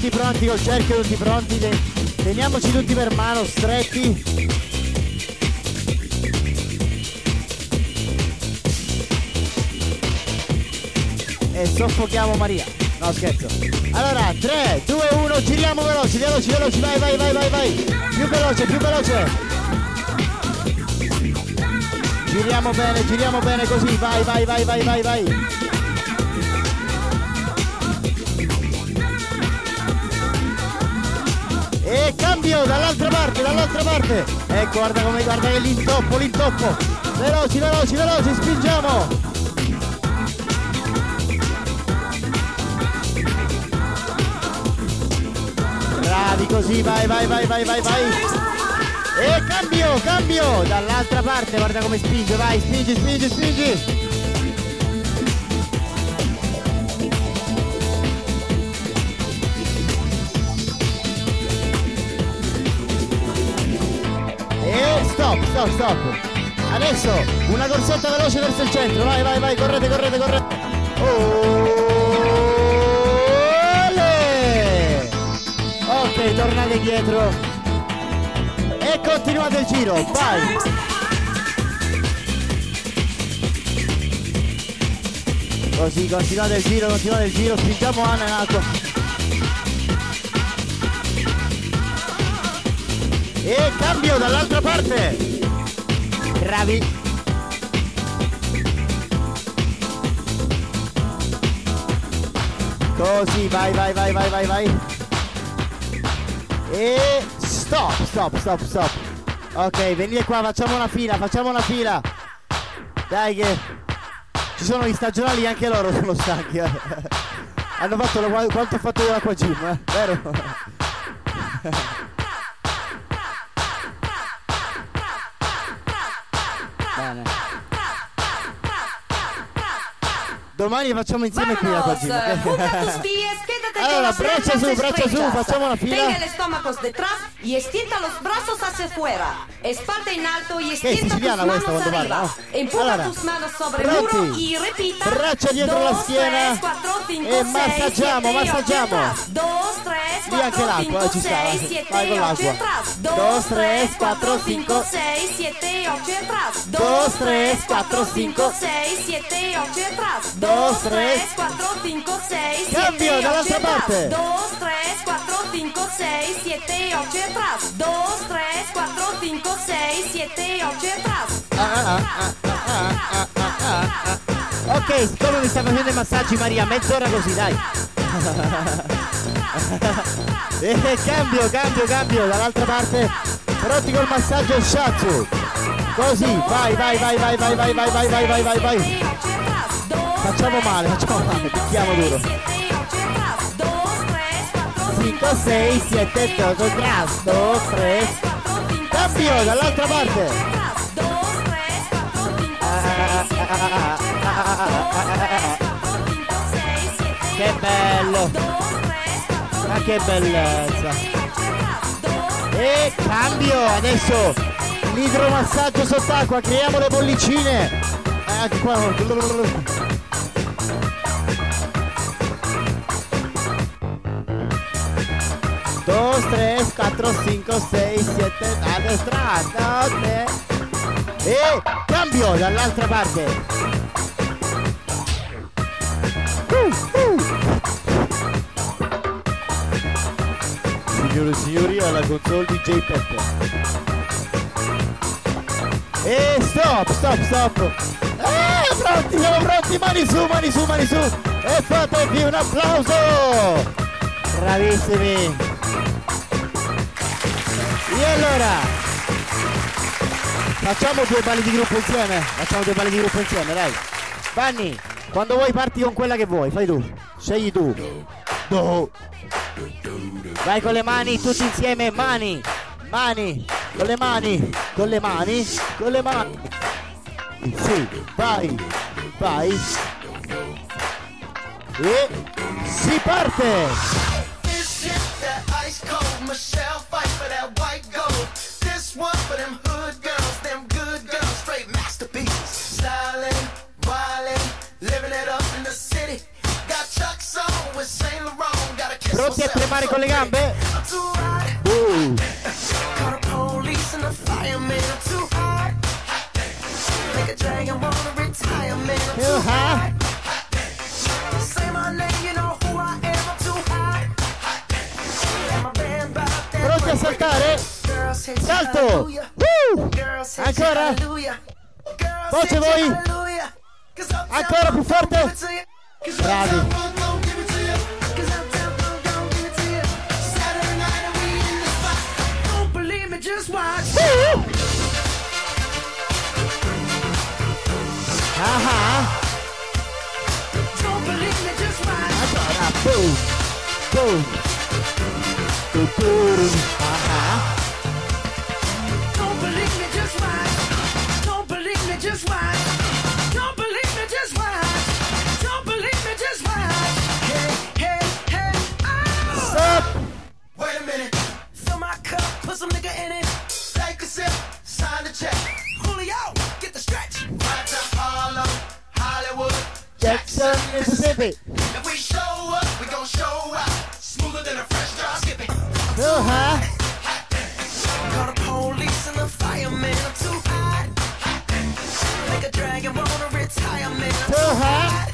tutti 0.00 0.16
pronti 0.16 0.46
col 0.46 0.62
cerchio, 0.62 1.02
tutti 1.02 1.14
pronti, 1.14 1.58
te- 1.58 1.78
teniamoci 2.22 2.72
tutti 2.72 2.94
per 2.94 3.14
mano, 3.14 3.44
stretti. 3.44 4.24
E 11.52 11.66
soffochiamo 11.66 12.34
Maria. 12.36 12.64
No 12.98 13.12
scherzo. 13.12 13.46
Allora, 13.90 14.32
3, 14.40 14.82
2, 14.86 15.08
1, 15.12 15.42
giriamo 15.42 15.82
veloci, 15.82 16.16
veloci, 16.16 16.48
veloci, 16.48 16.80
vai, 16.80 16.98
vai, 16.98 17.16
vai, 17.18 17.32
vai, 17.32 17.50
vai. 17.50 17.70
Più 18.14 18.26
veloce, 18.26 18.64
più 18.64 18.78
veloce. 18.78 19.28
Giriamo 22.24 22.70
bene, 22.70 23.06
giriamo 23.06 23.38
bene 23.40 23.64
così, 23.66 23.96
vai, 23.96 24.22
vai, 24.22 24.44
vai, 24.46 24.64
vai, 24.64 24.82
vai, 24.82 25.02
vai. 25.02 25.24
E 31.92 32.14
cambio 32.14 32.62
dall'altra 32.66 33.08
parte, 33.08 33.42
dall'altra 33.42 33.82
parte. 33.82 34.24
Ecco, 34.46 34.78
guarda 34.78 35.02
come 35.02 35.24
guarda 35.24 35.58
l'intoppo, 35.58 36.16
l'intoppo. 36.18 36.76
Veloci, 37.18 37.58
veloci, 37.58 37.96
veloci, 37.96 38.34
spingiamo. 38.34 39.08
Bravi 46.00 46.46
così, 46.46 46.82
vai, 46.82 47.06
vai, 47.08 47.26
vai, 47.26 47.46
vai, 47.46 47.64
vai, 47.64 47.80
vai. 47.80 48.02
E 49.20 49.44
cambio, 49.48 50.00
cambio 50.04 50.62
dall'altra 50.68 51.22
parte, 51.22 51.56
guarda 51.56 51.80
come 51.80 51.98
spinge, 51.98 52.36
vai, 52.36 52.60
spingi, 52.60 52.94
spingi, 52.94 53.28
spingi. 53.28 54.09
Stop, 65.60 65.72
stop. 65.72 65.98
Adesso 66.72 67.10
una 67.50 67.66
corsetta 67.66 68.10
veloce 68.10 68.40
verso 68.40 68.62
il 68.62 68.70
centro, 68.70 69.04
vai, 69.04 69.22
vai, 69.22 69.38
vai, 69.38 69.54
correte, 69.56 69.88
correte, 69.88 70.18
correte. 70.18 70.56
Ole! 73.90 74.00
Ok, 75.86 76.34
tornate 76.34 76.74
indietro. 76.74 77.28
E 78.78 79.00
continuate 79.04 79.58
il 79.58 79.66
giro, 79.66 79.92
vai. 80.12 80.56
Così, 85.76 86.08
continuate 86.08 86.56
il 86.56 86.62
giro, 86.62 86.86
continuate 86.86 87.24
il 87.24 87.34
giro, 87.34 87.56
spingiamo 87.56 88.02
Anna 88.02 88.26
in 88.26 88.32
acqua. 88.32 88.62
E 93.42 93.72
cambio 93.78 94.16
dall'altra 94.16 94.60
parte. 94.60 95.29
Bravi. 96.40 96.80
Così, 102.96 103.48
vai, 103.48 103.72
vai, 103.72 103.92
vai, 103.92 104.12
vai, 104.12 104.28
vai, 104.30 104.46
vai. 104.46 104.78
E 106.72 107.24
stop, 107.38 108.04
stop, 108.04 108.36
stop, 108.38 108.60
stop. 108.62 108.90
Ok, 109.54 109.94
venite 109.96 110.24
qua, 110.24 110.42
facciamo 110.42 110.74
una 110.76 110.88
fila, 110.88 111.16
facciamo 111.16 111.48
una 111.48 111.60
fila. 111.62 112.00
Dai 113.08 113.34
che 113.34 113.58
ci 114.56 114.64
sono 114.64 114.86
gli 114.86 114.92
stagionali 114.92 115.46
anche 115.46 115.68
loro 115.68 115.90
sono 115.92 116.14
stanchi. 116.14 116.58
eh. 116.58 116.70
Hanno 117.78 117.96
fatto 117.96 118.20
lo- 118.20 118.28
quanto 118.28 118.74
ho 118.74 118.78
fatto 118.78 119.02
io 119.02 119.10
l'acqua 119.10 119.32
gym, 119.34 119.56
eh? 119.64 119.78
vero? 119.92 120.20
domani 130.70 130.92
facciamo 130.92 131.24
insieme 131.24 131.54
Vámonos. 131.60 131.98
qui 131.98 132.10
a 132.10 132.16
Kojima. 132.16 132.36
Junta 132.42 132.68
tus 132.84 133.00
pies, 133.00 133.38
quédate 133.44 133.78
allora, 133.80 134.12
braccia 134.12 134.58
su, 134.58 134.74
braccia 134.76 135.08
su, 135.08 135.30
facciamo 135.30 135.68
la 135.68 135.76
fila. 135.76 135.96
Tenga 135.96 136.16
el 136.16 136.22
estómago 136.22 136.72
detrás 136.80 137.18
y 137.42 137.56
estienta 137.56 137.98
los 137.98 138.22
brazos 138.22 138.62
hacia 138.62 138.84
afuera. 138.84 139.46
Espalda 139.64 140.12
in 140.12 140.24
alto 140.24 140.60
y 140.60 140.72
estienta 140.72 141.18
tus 141.18 141.22
manos 141.22 141.68
arriba. 141.68 141.90
Parla, 141.90 142.22
no? 142.22 142.34
Empuja 142.52 142.82
allora, 142.82 143.04
tus 143.04 143.24
manos 143.24 143.50
sobre 143.58 143.82
il 143.82 143.90
muro 143.90 144.36
y 144.38 144.56
repita. 144.56 145.10
Braccia 145.10 145.52
dietro 145.52 145.78
dos, 145.80 145.92
la 145.92 146.02
schiena. 146.02 146.30
Tres, 146.30 146.58
cuatro, 146.60 146.90
cinco, 147.08 147.30
e 147.30 147.44
massaggiamo, 147.44 148.32
massaggiamo. 148.32 149.14
2, 149.26 149.44
3, 149.82 150.00
4, 150.28 150.42
anche 150.42 150.64
l'acqua, 150.64 151.10
5, 151.10 151.20
6, 151.20 151.66
7, 151.66 152.20
8 152.20 152.42
e 152.42 152.48
atrás. 152.48 152.96
2, 153.00 153.44
3, 153.48 153.96
4, 153.96 154.40
5, 154.44 154.84
6, 154.84 155.34
7, 155.36 155.88
8 155.88 156.10
e 156.10 156.16
atrás. 156.16 156.66
2, 156.66 157.12
3, 157.18 157.64
4, 157.66 158.06
5, 158.14 158.52
6, 158.52 159.04
7, 159.06 159.58
8 159.58 159.78
e 159.78 159.84
atrás. 159.84 160.34
2, 160.34 160.59
atrás. 160.64 160.82
Dos, 160.82 160.90
tres, 160.90 161.22
cuatro, 161.36 161.66
cinco. 161.82 162.20
seis, 162.28 162.68
siete, 162.68 162.80
ocho 162.80 162.80
atrás. 162.80 162.80
Dos, 162.80 162.80
tres. 162.80 162.80
cuatro, 162.80 162.80
cinco, 162.80 162.80
seis, 162.80 162.80
Cambio, 162.84 162.98
siete, 162.98 163.22
dall'altra 163.22 163.56
ocho 163.56 163.56
atrás. 163.56 163.80
parte. 163.80 164.08
Dos, 164.08 164.28
tres, 164.28 164.96
cuatro, 165.04 165.36
cinco, 165.50 165.80
seis, 165.96 166.36
siete, 166.42 166.94
ocho 166.94 167.18
atrás. 167.30 167.60
Seis, 169.66 170.04
siete, 170.12 170.64
ocho 170.64 170.88
atrás. 170.98 171.28
Ok, 174.72 175.08
siccome 175.08 175.38
mi 175.40 175.48
sta 175.48 175.62
facendo 175.62 175.90
i 175.90 175.92
massaggi 175.92 176.36
Maria, 176.36 176.64
mezz'ora 176.64 177.08
così, 177.08 177.34
dai. 177.34 177.56
e 180.60 180.98
cambio, 181.04 181.50
cambio, 181.50 181.84
cambio, 181.86 182.26
dall'altra 182.28 182.64
parte. 182.64 183.10
Pronti 183.60 183.92
col 183.92 184.06
massaggio 184.08 184.60
Shatsu. 184.62 185.26
Così, 185.96 186.42
vai, 186.48 186.74
vai, 186.76 186.96
vai, 186.98 187.16
vai, 187.16 187.36
vai, 187.36 187.56
vai, 187.56 187.74
vai, 187.74 187.90
vai, 187.90 188.08
vai, 188.08 188.26
vai, 188.26 188.42
vai, 188.42 188.58
vai. 188.58 189.09
Facciamo 189.96 190.60
male, 190.60 190.88
facciamo 190.88 191.24
male, 191.24 191.48
picchiamo 191.48 191.94
duro. 191.94 192.20
5, 195.00 195.36
6, 195.44 195.80
7, 195.90 196.44
8, 196.44 196.54
2, 197.24 197.60
3. 197.70 198.08
Cambio, 198.90 199.44
dall'altra 199.44 199.86
parte. 199.86 200.58
che 207.36 207.52
bello! 207.58 208.30
Ma 209.66 209.80
che 209.82 210.00
bellezza! 210.04 210.90
E 212.52 212.92
cambio 212.96 213.66
adesso 213.76 214.34
l'idromassaggio 214.94 215.86
sott'acqua, 215.86 216.40
creiamo 216.40 216.78
le 216.78 216.88
bollicine. 216.88 217.80
Anche 218.26 218.58
qua. 218.60 219.69
Dos, 225.90 226.24
tres, 226.30 226.72
cuatro, 226.76 227.08
cinco, 227.24 227.60
seis, 227.68 228.06
siete, 228.14 228.46
a 228.62 228.78
destra, 228.78 229.42
tres. 230.00 230.30
E 231.26 231.62
cambio 231.88 232.36
dall'altra 232.36 232.86
parte. 232.86 233.24
Uh, 236.48 236.70
uh. 236.94 237.20
Signore 240.94 241.30
e 241.30 241.34
signori, 241.34 241.78
alla 241.80 242.06
console 242.06 242.44
DJ 242.44 242.84
Peppe. 242.86 243.16
E 246.04 246.36
stop, 246.40 246.92
stop, 246.92 247.22
stop. 247.24 247.58
Eh, 247.58 248.76
pronti, 248.80 249.18
siamo 249.18 249.44
pronti, 249.44 249.78
mani 249.78 250.06
su, 250.06 250.26
mani 250.26 250.50
su, 250.52 250.64
mani 250.66 250.86
su. 250.86 250.94
E 250.94 251.62
fatevi 251.62 252.22
un 252.22 252.34
applauso. 252.34 252.94
Bravissimi. 254.38 255.49
E 258.00 258.04
allora, 258.04 258.60
facciamo 260.62 261.04
due 261.04 261.20
balli 261.20 261.42
di 261.42 261.50
gruppo 261.50 261.76
insieme. 261.76 262.20
Facciamo 262.20 262.62
due 262.64 262.72
balli 262.72 262.88
di 262.88 262.96
gruppo 262.96 263.20
insieme, 263.20 263.52
dai. 263.52 263.70
Vanni, 264.32 264.80
quando 265.10 265.34
vuoi 265.34 265.52
parti 265.52 265.82
con 265.82 265.92
quella 265.92 266.16
che 266.16 266.24
vuoi, 266.24 266.50
fai 266.50 266.64
tu. 266.64 266.82
Scegli 267.18 267.52
tu. 267.52 267.74
Do. 268.48 268.90
Vai 270.44 270.62
con 270.62 270.72
le 270.72 270.82
mani, 270.82 271.20
tutti 271.20 271.42
insieme, 271.42 271.90
mani, 271.90 272.40
mani, 272.88 273.44
con 273.76 273.86
le 273.86 273.96
mani, 273.98 274.50
con 274.74 274.88
le 274.88 274.98
mani, 274.98 275.46
con 275.76 275.90
le 275.90 276.02
mani. 276.02 276.38
Sì, 277.42 277.88
vai, 278.16 278.56
vai. 279.18 279.60
E 281.82 282.08
si 282.64 282.98
parte! 283.04 284.00
This 288.90 289.02
shit 289.02 289.02
that 289.02 289.20
ice 289.20 289.20
cold 289.20 289.20
Michelle 289.20 289.20
fight 289.20 289.20
for 289.20 289.20
that 289.20 289.20
white 289.20 289.20
gold. 289.20 289.20
This 289.20 289.20
one 289.20 289.20
for 289.26 289.36
them 289.36 289.58
hood 289.66 290.02
girls, 290.02 290.38
them 290.40 290.66
good 290.68 291.10
girls, 291.10 291.36
straight 291.38 291.68
masterpieces. 291.72 292.48
Styling, 292.48 293.48
wildin', 293.82 294.52
living 294.80 295.12
it 295.12 295.28
up 295.28 295.44
in 295.56 295.64
the 295.64 295.70
city. 295.70 296.24
Got 296.68 296.90
Chuck's 296.90 297.36
on 297.36 297.76
with 297.76 297.86
Saint 297.86 298.24
Laurent. 298.24 298.78
Got 298.78 298.92
a 298.94 298.98
kiss 298.98 299.14
Pronti 299.14 299.42
a 299.42 299.48
tremare 299.48 299.86
con 299.86 300.00
le 300.00 300.06
gambe? 300.06 300.54
I'm 300.74 300.82
too 300.84 301.12
hot. 301.14 301.46
Call 302.98 303.10
the 303.12 303.18
police 303.28 303.94
and 303.94 304.14
fireman. 304.14 304.82
I'm 304.82 305.00
too 305.04 305.28
hot. 305.32 305.72
Make 307.14 307.28
a 307.28 307.36
dragon 307.36 307.80
wanna 307.80 308.12
retire, 308.16 308.76
man. 308.76 309.00
I'm 309.00 309.16
Too 309.16 309.40
hot. 309.48 309.92
hot. 309.92 311.40
Say 311.42 311.70
my 311.70 311.92
name, 311.92 312.26
you 312.26 312.34
know 312.34 312.56
who 312.64 312.76
I 312.78 312.98
am. 313.02 313.28
I'm 313.30 313.38
too 313.38 313.60
hot. 313.70 314.06
And 315.52 315.62
my 315.62 315.70
band 315.72 316.14
bought 316.14 316.52
that 316.52 316.80
Pronti 316.80 316.90
a 316.90 316.96
saltare? 316.96 317.69
alto, 318.48 319.08
Uh! 319.08 319.88
agora, 320.36 320.94
Forte 322.30 322.58
voi! 322.58 322.96
agora 324.28 324.70
più 324.70 324.82
forte! 324.84 325.36
Bravi! 326.16 326.56
Uh! 333.96 334.44
Ah! 338.42 339.20
Agora, 342.22 342.70
boom! 342.82 343.16
Boom! 343.92 344.24
Boom! 345.96 346.50
Aham! 346.80 347.59
Some 362.60 362.68
nigga 362.68 362.92
in 363.06 363.10
it. 363.12 363.24
Take 363.72 364.02
a 364.02 364.04
sip, 364.04 364.30
sign 364.64 365.04
the 365.04 365.10
check. 365.10 365.34
Julio, 365.80 366.12
get 366.60 366.74
the 366.74 366.78
stretch. 366.78 367.24
Right 367.24 367.66
to 367.72 367.80
Harlem, 367.96 368.50
Hollywood. 368.96 369.54
Jackson, 369.98 370.54
Mississippi. 370.74 371.32
If 371.48 371.86
we 371.86 371.96
show 371.96 372.18
up, 372.20 372.68
we 372.78 372.84
gon' 372.92 373.06
show 373.06 373.54
out. 373.56 373.94
Smoother 373.94 374.42
than 374.42 374.58
a 374.58 374.64
fresh 374.64 374.92
drop 374.98 375.16
skipping. 375.24 375.48
Uh 375.48 376.20
huh. 376.28 376.60
Call 378.12 378.26
the 378.26 378.40
police 378.42 379.08
and 379.08 379.16
the 379.16 379.26
fireman. 379.26 379.96
I'm 380.04 380.14
too 380.20 380.38
hot. 380.44 380.86
Make 382.28 382.46
a 382.46 382.50
dragon 382.52 382.94
wanna 382.94 383.28
retire, 383.32 383.88
man. 383.88 384.12
Hot. 384.28 385.09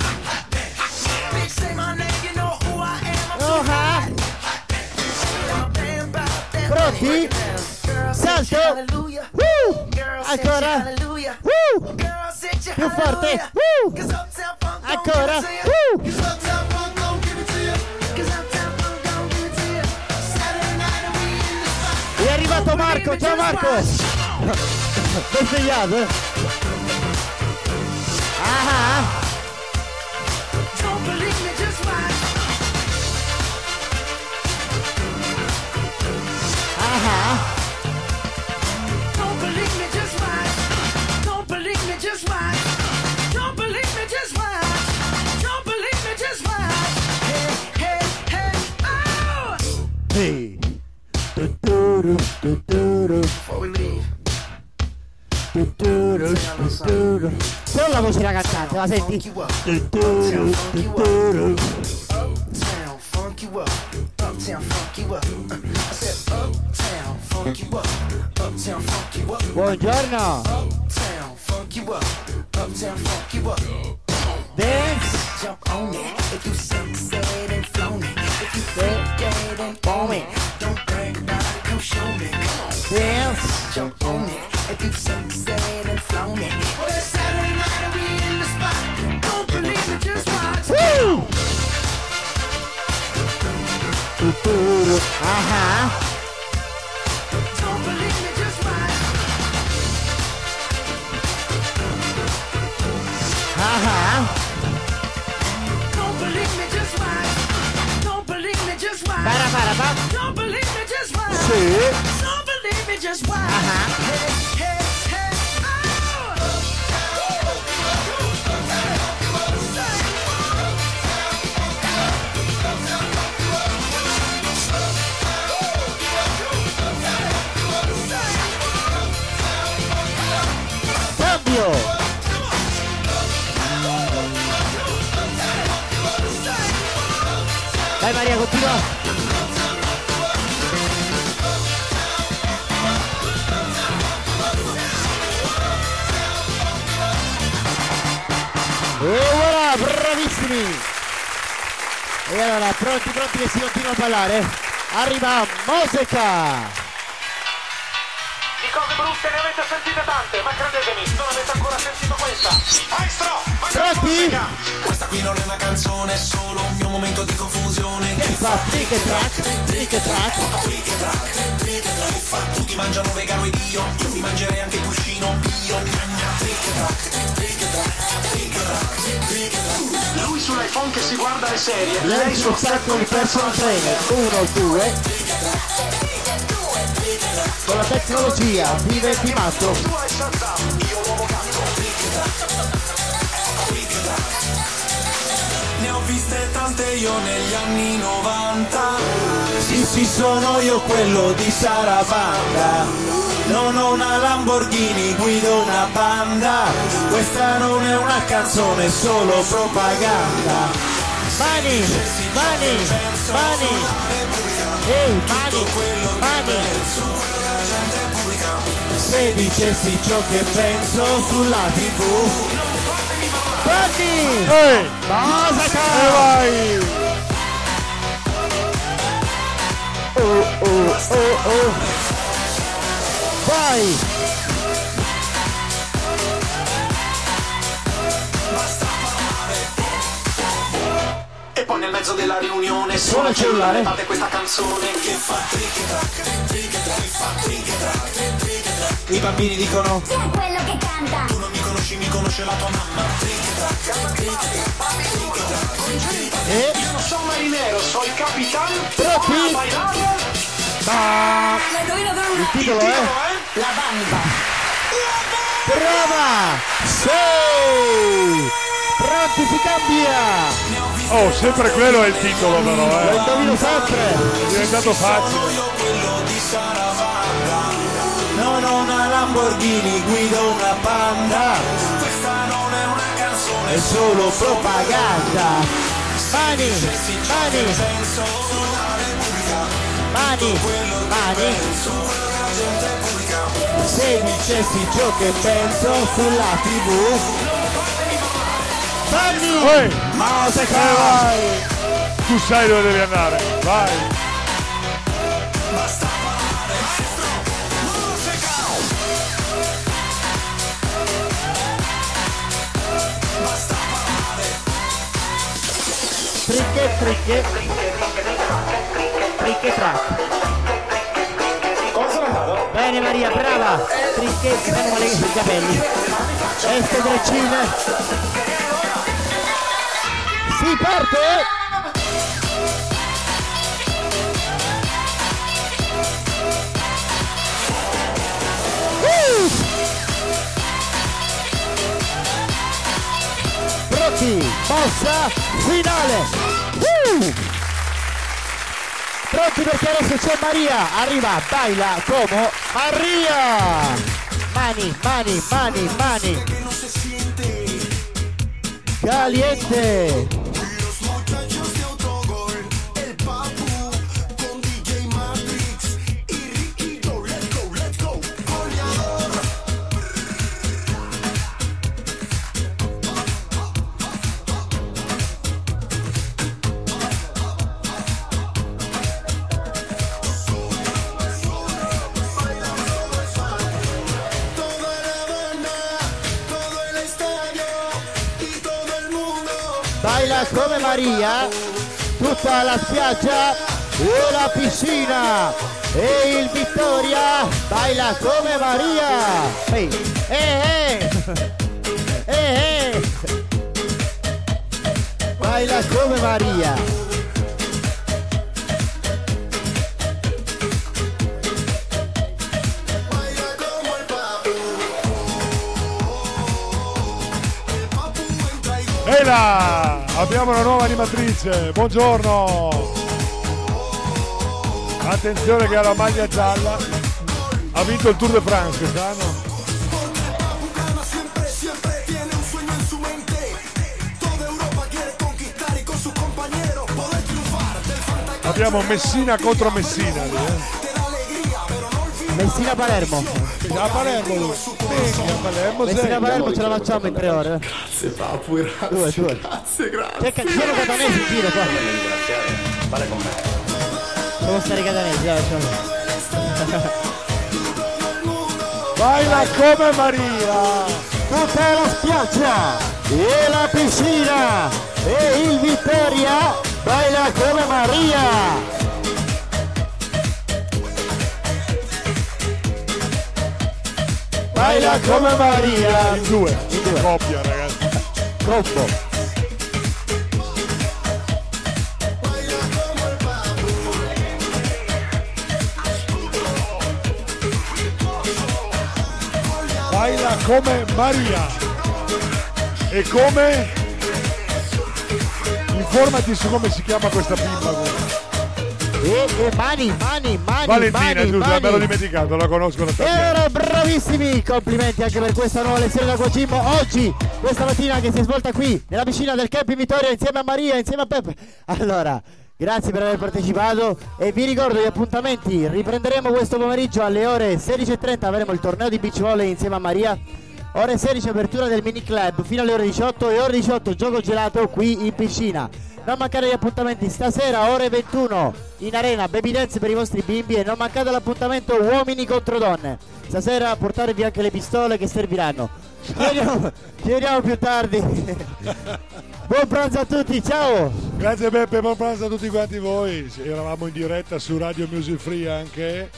It 19.44 19.54
to 19.56 19.64
you. 19.72 19.82
Saturday 20.32 20.76
night 20.78 21.04
and 21.04 21.14
we 21.16 21.28
in 21.50 21.56
the 21.60 21.68
spot. 21.68 22.26
È 22.26 22.32
arrivato 22.32 22.76
Marco, 22.76 23.16
ciao 23.18 23.36
Marco! 23.36 23.68
Ben 25.32 25.46
svegliato? 25.46 25.96
eh? 25.96 26.06
Ah 28.42 29.25
Hey. 50.18 50.58
Before 51.34 52.00
we 53.60 53.68
leave. 53.76 54.02
Però 57.72 57.88
la 57.88 58.00
voce 58.00 58.22
ragazzante, 58.22 58.76
la 58.76 58.86
senti? 58.86 59.30
Uptown, 59.34 60.54
funky 62.98 63.46
up. 63.52 63.68
Uptown, 64.16 64.62
funky 64.62 65.04
up. 65.10 65.65
Funk 67.46 67.62
you 67.62 67.78
up. 67.78 67.86
Uptown, 68.40 68.82
funk 68.82 69.16
you 69.16 69.32
up. 69.32 69.42
Buongiorno! 69.54 70.42
Uptown, 70.42 71.36
funk 71.36 71.76
you 71.76 71.92
up. 71.92 72.02
Uptown, 72.58 72.96
funk 72.96 73.34
you 73.34 73.48
up. 73.48 73.60
Dance! 74.56 75.40
Jump 75.40 75.70
on 75.70 75.94
it 75.94 76.18
if 76.34 76.44
you 76.44 76.54
sunset 76.54 77.50
and 77.52 77.64
flown 77.66 78.02
it. 78.02 78.18
If 78.18 78.52
you 78.56 78.62
feel 78.62 78.98
dead 79.16 79.60
and 79.60 79.78
own 79.86 80.10
it. 80.10 80.26
Don't 80.58 80.84
brag 80.86 81.18
about 81.18 81.40
it, 81.40 81.62
come 81.62 81.78
show 81.78 82.04
me. 82.18 82.26
Come 82.32 82.66
on. 82.66 82.72
Dance! 82.90 83.74
Jump 83.76 84.04
on 84.06 84.24
it 84.24 84.40
if 84.72 84.82
you 84.82 84.90
sunset 84.90 85.86
and 85.86 86.00
flown 86.00 86.38
it. 86.40 86.50
Well, 86.50 86.88
it's 86.88 87.14
Saturday 87.14 87.54
night 87.54 87.80
and 87.86 87.94
we 87.94 88.06
in 88.26 88.38
the 88.40 88.48
spot. 88.54 89.22
Don't 89.22 89.46
believe 89.46 89.88
it, 89.94 90.00
just 90.00 90.26
watch. 90.26 90.68
Woo! 90.70 91.22
Tuturu. 94.18 96.05
Sí. 111.46 111.52
Ajá. 113.32 113.86
Cambio. 131.18 131.72
Ay, 138.02 138.14
María. 138.14 138.95
E 148.98 149.20
voilà, 149.34 149.74
bravissimi! 149.76 150.74
E 152.30 152.40
allora, 152.40 152.72
pronti, 152.72 153.10
pronti 153.10 153.38
che 153.38 153.48
si 153.48 153.60
continua 153.60 153.90
a 153.90 153.94
ballare? 153.94 154.44
Arriva 154.94 155.46
Moseca! 155.66 156.85
Cose 158.76 158.92
brutte 158.92 159.30
ne 159.32 159.38
avete 159.40 159.62
sentite 159.72 160.02
tante, 160.04 160.42
ma 160.44 160.52
credetemi, 160.52 161.00
non 161.16 161.26
avete 161.32 161.50
ancora 161.50 161.78
sentito 161.78 162.14
questa. 162.20 162.50
Maestro! 162.92 163.40
Pronti? 163.72 164.36
Questa 164.84 165.06
qui 165.06 165.22
non 165.22 165.34
è 165.34 165.42
una 165.44 165.56
canzone, 165.56 166.12
è 166.12 166.16
solo 166.18 166.60
un 166.60 166.76
mio 166.76 166.90
momento 166.90 167.24
di 167.24 167.34
confusione. 167.36 168.14
Che 168.16 168.36
fa 168.36 168.58
trick 168.68 168.92
e 168.92 169.02
track, 169.02 169.64
trick 169.64 169.92
e 169.94 170.02
track. 170.02 170.60
Trick 170.60 170.86
e 170.88 170.96
track, 170.98 171.56
trick 171.56 171.86
e 171.86 171.94
track. 171.96 172.18
Fa, 172.20 172.38
tutti 172.52 172.74
mangiano 172.74 173.10
vegano 173.14 173.44
ed 173.46 173.54
io, 173.70 173.82
io 173.96 174.08
mi 174.10 174.20
mangerei 174.20 174.60
anche 174.60 174.76
il 174.76 174.82
cuscino. 174.82 175.38
Io, 175.64 175.78
gnagna, 175.78 176.28
trick 176.36 176.66
e 176.66 176.72
track, 176.74 177.32
trick 177.32 177.60
e 177.62 177.70
track, 177.70 178.28
trick 178.28 178.54
e 178.56 178.62
track, 178.62 179.26
trick 179.26 179.54
e 179.54 179.60
track. 179.62 180.26
Lui 180.26 180.38
sull'iPhone 180.38 180.90
che 180.90 181.00
si 181.00 181.16
guarda 181.16 181.48
le 181.48 181.56
serie, 181.56 182.04
Lei 182.04 182.36
sul 182.36 182.54
sacco 182.54 182.94
di 182.96 183.04
personal 183.04 183.52
trainer. 183.52 183.96
Uno, 184.08 184.44
due. 184.52 184.92
Con 187.64 187.76
la 187.76 187.84
tecnologia 187.84 188.74
diventi 188.84 189.32
matto. 189.32 189.72
Ne 195.80 195.90
ho 195.90 196.00
viste 196.06 196.48
tante 196.52 196.84
io 196.94 197.18
negli 197.18 197.54
anni 197.54 197.98
90 197.98 198.80
Sì 199.58 199.84
sì 199.84 200.04
sono 200.04 200.60
io 200.60 200.80
quello 200.80 201.32
di 201.32 201.50
Sarabanda 201.50 202.84
Non 203.46 203.76
ho 203.76 203.92
una 203.92 204.16
Lamborghini, 204.16 205.14
guido 205.16 205.62
una 205.62 205.88
banda 205.92 206.64
Questa 207.10 207.58
non 207.58 207.84
è 207.84 207.96
una 207.96 208.22
canzone, 208.24 208.86
è 208.86 208.90
solo 208.90 209.42
propaganda 209.48 210.96
Mani, 211.38 211.84
mani, 212.32 212.76
mani. 213.30 213.68
Ehi, 214.88 215.20
mani, 215.64 216.20
mani. 216.20 216.74
Se 218.96 219.34
dicessi 219.34 219.98
ciò 220.02 220.20
che 220.30 220.44
penso 220.52 221.04
sulla 221.28 221.70
tv 221.74 222.56
Pronti? 223.62 224.02
Ehi! 224.48 224.88
Moseca! 225.08 225.80
E 225.80 226.10
vai! 226.10 226.78
Oh, 230.14 230.44
oh, 230.60 230.96
oh, 231.10 231.36
oh. 231.44 231.72
Vai! 233.46 234.15
Nel 241.86 241.94
mezzo 241.94 242.14
della 242.14 242.38
riunione 242.38 242.98
Suona 242.98 243.28
il 243.28 243.36
cellulare. 243.36 243.82
Fate 243.82 244.06
questa 244.06 244.28
canzone 244.28 244.90
che 245.00 245.12
fa 245.12 245.38
trick 245.50 245.86
track, 245.86 246.46
trick 246.46 246.82
track, 246.82 247.02
fa 247.06 247.28
trick 247.42 247.78
track, 247.78 248.36
trick 248.36 248.76
track. 248.76 249.10
I 249.10 249.18
bambini 249.18 249.56
dicono 249.56 250.02
Tu 250.04 250.12
è 250.12 250.30
quello 250.30 250.64
che 250.64 250.76
canta. 250.78 251.24
Tu 251.26 251.38
non 251.38 251.50
mi 251.50 251.60
conosci, 251.60 251.96
mi 251.96 252.08
conosce 252.08 252.44
la 252.44 252.54
tua 252.54 252.68
mamma 252.70 253.02
Trick 253.18 253.46
e 253.46 253.54
track, 253.54 254.12
trick 254.14 254.42
e 254.42 254.62
track, 254.76 255.10
trick 255.12 255.36
e 255.36 255.44
track 255.46 256.48
E 256.48 256.72
Io 256.80 256.90
non 256.90 257.00
sono 257.00 257.24
marinero, 257.24 257.80
sono 257.80 258.04
il 258.04 258.14
capitano. 258.14 258.74
Troppi. 258.94 259.56
Ma 260.84 261.58
il 262.36 262.48
titolo 262.52 262.80
è 262.80 262.94
La 263.54 263.72
banda. 263.76 264.18
Brava! 265.66 266.58
Sì! 266.84 267.08
Pronti 268.96 269.46
si 269.46 269.60
cambia! 269.62 270.85
Oh, 271.08 271.32
sempre 271.32 271.70
quello 271.70 272.02
è 272.02 272.08
il 272.08 272.18
titolo 272.18 272.58
però, 272.60 272.86
Lo 272.88 273.10
eh. 273.10 273.16
indovino 273.16 273.56
sempre! 273.56 273.96
È 273.96 274.46
diventato 274.48 274.92
facile. 274.92 275.74
Non 278.36 278.64
ho 278.64 278.74
una 278.76 279.06
Lamborghini, 279.08 280.02
guido 280.02 280.50
una 280.50 280.76
panda 280.82 281.54
Questa 281.98 282.44
non 282.46 282.72
è 282.72 282.84
una 282.84 283.02
canzone 283.16 283.74
È 283.74 283.78
solo 283.78 284.28
propaganda! 284.28 285.94
Mani! 286.32 286.70
Mani! 287.32 287.64
Mani! 290.12 290.58
Mani! 291.08 291.54
Se 293.84 294.22
dicessi 294.22 294.86
ciò 294.92 295.16
che 295.18 295.32
penso 295.40 295.94
sulla 296.14 296.58
tv 296.62 297.55
Mani! 299.16 299.48
Ehi! 299.64 299.86
E 299.86 299.90
Moseca! 300.14 300.76
vai! 300.76 301.40
Tu 302.26 302.38
sai 302.38 302.68
dove 302.68 302.82
devi 302.82 302.98
andare, 303.00 303.38
vai! 303.62 303.90
Tricche, 316.44 316.90
tricche! 316.98 317.44
Tricche 319.38 319.74
track! 319.74 320.04
Come 321.92 322.10
sono 322.10 322.26
andato? 322.26 322.68
Bene 322.72 323.00
Maria, 323.00 323.30
brava! 323.30 323.86
Tricche, 324.14 324.56
meno 324.72 324.88
male 324.90 325.04
che 325.06 325.14
sui 325.14 325.32
capelli! 325.32 325.82
Este 326.68 327.02
treccine! 327.02 328.55
Si 330.66 330.76
parte! 330.78 331.18
Uh! 339.00 339.48
Pronti, 343.90 344.52
mossa 344.66 345.30
finale! 345.68 346.26
Uh! 346.80 347.32
Pronti 349.30 349.62
perché 349.62 349.88
adesso 349.88 350.16
c'è 350.16 350.36
Maria, 350.40 350.96
arriva, 350.96 351.40
baila 351.48 352.02
come 352.04 352.50
Maria! 352.72 353.94
Mani, 354.52 354.96
mani, 355.00 355.42
mani, 355.48 355.90
mani! 355.96 356.44
Caliente! 359.00 360.35
Spiaggia 393.06 393.54
e 393.98 394.32
la 394.32 394.50
piscina 394.52 395.54
e 395.94 396.40
il 396.40 396.50
Vittoria 396.52 397.46
baila 397.68 398.16
come 398.18 398.56
Maria. 398.58 399.08
Ehi, 399.72 399.88
eh, 400.28 401.08
eh, 402.26 402.26
eh, 402.26 402.90
eh. 402.90 403.02
Baila 405.38 405.84
come 405.86 406.20
Maria. 406.20 406.96
Abbiamo 420.18 420.50
una 420.50 420.62
nuova 420.62 420.84
animatrice, 420.84 421.72
buongiorno! 421.72 422.95
Attenzione 425.08 425.68
che 425.68 425.76
ha 425.76 425.82
la 425.82 425.94
maglia 425.94 426.26
gialla, 426.26 426.76
ha 427.72 427.82
vinto 427.84 428.08
il 428.08 428.16
Tour 428.16 428.32
de 428.32 428.40
France 428.40 428.84
un 428.84 428.92
del 428.92 429.02
Abbiamo 438.42 438.80
Messina 438.82 439.36
contro 439.38 439.70
Messina 439.70 440.24
lì, 440.24 440.34
eh. 440.34 440.84
Messina 442.34 442.74
Palermo. 442.74 443.24
A 443.74 443.88
Palermo. 443.88 444.34
Minchia, 444.34 445.32
a 445.32 445.36
Palermo. 445.42 445.84
Messina 445.84 446.18
Palermo 446.18 446.52
ce 446.54 446.62
la 446.62 446.70
facciamo 446.70 447.06
in 447.06 447.14
tre 447.14 447.28
ore. 447.28 447.54
eh. 447.54 447.58
Grazie 447.58 448.08
Papu, 448.10 448.54
grazie. 448.54 448.88
Due, 448.88 449.12
due. 449.14 449.38
Grazie, 449.40 449.90
grazie. 449.90 450.18
C'è 450.20 450.32
ca- 450.32 450.42
c'è 450.44 450.74
catanesi 450.74 451.18
in 451.20 451.26
giro 451.28 451.48
qua. 451.48 451.64
Vale 452.88 453.08
con 453.08 453.18
me. 453.18 453.45
Sono 454.46 454.60
stare 454.60 454.82
catanesi, 454.84 455.24
dai, 455.24 455.42
ciao. 455.48 455.58
Baila 458.96 459.44
come 459.56 459.90
Maria. 459.96 460.84
Tutta 461.28 461.72
la 461.72 461.88
spiaggia 461.88 462.78
e 463.10 463.48
la 463.48 463.68
piscina 463.72 464.70
e 465.04 465.42
il 465.42 465.58
Vittoria 465.58 466.54
baila 466.84 467.32
come 467.32 467.64
Maria. 467.66 468.20
Baila 474.52 475.00
come 475.00 475.34
Maria. 475.34 476.14
In 476.14 476.22
due. 476.22 476.56
In 476.70 477.00
coppia, 477.02 477.42
ragazzi. 477.42 477.88
Troppo. 478.36 479.15
Baila 490.06 490.36
come 490.44 490.84
Maria. 490.94 491.48
E 492.90 493.02
come? 493.08 493.72
Informati 495.76 496.32
su 496.36 496.48
come 496.48 496.70
si 496.70 496.80
chiama 496.84 497.08
questa 497.08 497.34
bimba. 497.34 497.74
E, 499.02 499.26
e 499.36 499.56
mani, 499.56 499.92
mani, 499.98 500.38
mani, 500.44 500.66
Valentina, 500.66 501.14
mani, 501.14 501.30
giusto, 501.30 501.58
me 501.60 501.70
l'ho 501.70 501.78
dimenticato, 501.78 502.36
la 502.36 502.46
conosco 502.46 502.84
da 502.84 502.90
E 502.92 502.94
tanti 502.94 503.10
anni. 503.10 503.28
allora 503.28 503.50
bravissimi, 503.50 504.42
complimenti 504.44 505.02
anche 505.02 505.18
per 505.18 505.32
questa 505.32 505.62
nuova 505.62 505.78
lezione 505.80 506.16
da 506.16 506.28
Gym 506.28 506.52
oggi, 506.52 507.12
questa 507.40 507.64
mattina 507.64 507.98
che 507.98 508.12
si 508.12 508.18
è 508.18 508.22
svolta 508.22 508.52
qui 508.52 508.80
nella 508.88 509.02
piscina 509.02 509.34
del 509.34 509.48
Campi 509.48 509.74
Vittoria 509.74 510.10
insieme 510.10 510.38
a 510.38 510.44
Maria, 510.44 510.78
insieme 510.78 511.02
a 511.02 511.06
Peppe. 511.06 511.34
Allora, 511.66 512.22
grazie 512.56 512.90
per 512.90 513.02
aver 513.02 513.18
partecipato 513.18 513.98
e 514.16 514.32
vi 514.32 514.46
ricordo 514.46 514.80
gli 514.80 514.86
appuntamenti, 514.86 515.68
riprenderemo 515.68 516.30
questo 516.30 516.56
pomeriggio 516.56 517.02
alle 517.02 517.26
ore 517.26 517.54
16.30, 517.56 518.24
avremo 518.24 518.52
il 518.52 518.60
torneo 518.60 518.88
di 518.88 518.98
beach 518.98 519.20
volley 519.20 519.50
insieme 519.50 519.74
a 519.74 519.78
Maria. 519.78 520.18
Ore 520.72 520.98
16 520.98 521.28
apertura 521.30 521.68
del 521.68 521.82
mini 521.82 522.02
club 522.02 522.42
fino 522.44 522.62
alle 522.62 522.74
ore 522.74 522.82
18 522.84 523.30
e 523.30 523.40
ore 523.40 523.52
18 523.52 523.94
gioco 523.94 524.20
gelato 524.20 524.68
qui 524.68 525.06
in 525.06 525.14
piscina. 525.14 525.68
Non 526.04 526.16
mancare 526.18 526.48
gli 526.48 526.52
appuntamenti 526.52 527.08
stasera 527.08 527.70
ore 527.70 527.88
21 527.88 528.54
in 528.78 528.94
arena 528.94 529.26
baby 529.26 529.52
dance 529.52 529.78
per 529.78 529.90
i 529.90 529.94
vostri 529.94 530.22
bimbi 530.24 530.54
e 530.54 530.64
non 530.64 530.76
mancate 530.76 531.10
l'appuntamento 531.10 531.80
uomini 531.80 532.26
contro 532.26 532.58
donne. 532.58 532.98
Stasera 533.26 533.74
portatevi 533.74 534.22
anche 534.22 534.42
le 534.42 534.50
pistole 534.50 534.98
che 534.98 535.08
serviranno. 535.08 535.68
Ci 536.02 536.12
vediamo, 536.12 536.72
ci 537.02 537.08
vediamo 537.08 537.40
più 537.40 537.58
tardi. 537.58 538.02
Buon 539.46 539.68
pranzo 539.68 540.00
a 540.00 540.04
tutti, 540.04 540.42
ciao! 540.42 540.92
Grazie 541.16 541.50
Beppe, 541.50 541.80
buon 541.80 541.96
pranzo 541.96 542.24
a 542.24 542.28
tutti 542.28 542.48
quanti 542.48 542.78
voi. 542.78 543.30
Eravamo 543.44 543.86
in 543.86 543.92
diretta 543.92 544.40
su 544.40 544.58
Radio 544.58 544.88
Music 544.90 545.18
Free 545.18 545.48
anche. 545.48 546.10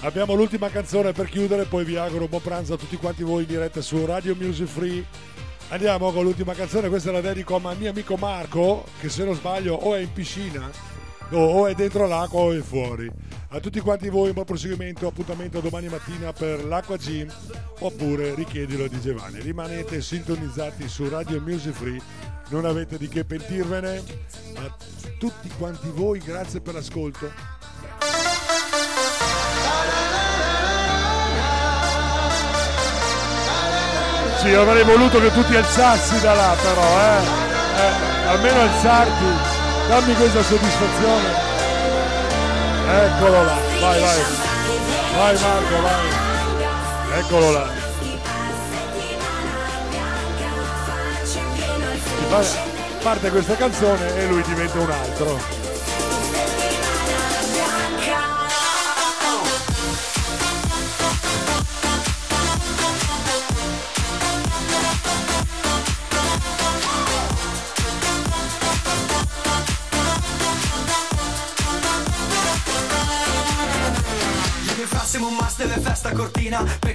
Abbiamo 0.00 0.34
l'ultima 0.34 0.68
canzone 0.68 1.12
per 1.12 1.30
chiudere, 1.30 1.64
poi 1.64 1.82
vi 1.84 1.96
auguro 1.96 2.28
buon 2.28 2.42
pranzo 2.42 2.74
a 2.74 2.76
tutti 2.76 2.96
quanti 2.96 3.22
voi 3.22 3.44
in 3.44 3.48
diretta 3.48 3.80
su 3.80 4.04
Radio 4.04 4.36
Music 4.38 4.66
Free. 4.66 5.02
Andiamo 5.68 6.12
con 6.12 6.24
l'ultima 6.24 6.52
canzone, 6.52 6.90
questa 6.90 7.10
la 7.10 7.22
dedico 7.22 7.56
a 7.56 7.74
mio 7.74 7.88
amico 7.88 8.16
Marco, 8.16 8.84
che 9.00 9.08
se 9.08 9.24
non 9.24 9.34
sbaglio 9.34 9.76
o 9.76 9.94
è 9.94 10.00
in 10.00 10.12
piscina, 10.12 10.70
o- 11.30 11.60
o 11.60 11.66
è 11.66 11.74
dentro 11.74 12.06
l'acqua 12.06 12.40
o 12.40 12.52
è 12.52 12.60
fuori. 12.60 13.10
A 13.50 13.60
tutti 13.60 13.78
quanti 13.80 14.08
voi 14.08 14.28
un 14.28 14.34
buon 14.34 14.46
proseguimento, 14.46 15.06
appuntamento 15.06 15.60
domani 15.60 15.88
mattina 15.88 16.32
per 16.32 16.64
l'Acqua 16.64 16.96
Gym, 16.96 17.32
oppure 17.80 18.34
richiedilo 18.34 18.88
di 18.88 19.00
Giovanni. 19.00 19.40
Rimanete 19.40 20.02
sintonizzati 20.02 20.88
su 20.88 21.08
Radio 21.08 21.40
Music 21.40 21.72
Free, 21.72 22.00
non 22.48 22.64
avete 22.64 22.98
di 22.98 23.06
che 23.06 23.24
pentirvene. 23.24 24.02
A 24.56 24.74
tutti 25.18 25.48
quanti 25.56 25.88
voi, 25.90 26.18
grazie 26.18 26.60
per 26.60 26.74
l'ascolto. 26.74 27.30
Sì, 34.40 34.52
avrei 34.52 34.84
voluto 34.84 35.20
che 35.20 35.32
tu 35.32 35.44
ti 35.44 35.54
alzassi 35.56 36.20
da 36.20 36.34
là, 36.34 36.54
però, 36.60 36.82
eh. 36.82 37.42
Eh, 37.76 38.26
almeno 38.28 38.60
alzarti, 38.60 39.53
dammi 39.88 40.14
questa 40.14 40.42
soddisfazione. 40.42 41.52
Eccolo 42.86 43.42
là, 43.42 43.58
vai, 43.80 44.00
vai. 44.00 44.20
Vai 45.16 45.38
Marco, 45.38 45.82
vai. 45.82 47.18
Eccolo 47.20 47.50
là. 47.52 47.82
Parte 53.02 53.30
questa 53.30 53.54
canzone 53.54 54.16
e 54.16 54.26
lui 54.26 54.42
diventa 54.42 54.78
un 54.78 54.90
altro. 54.90 55.63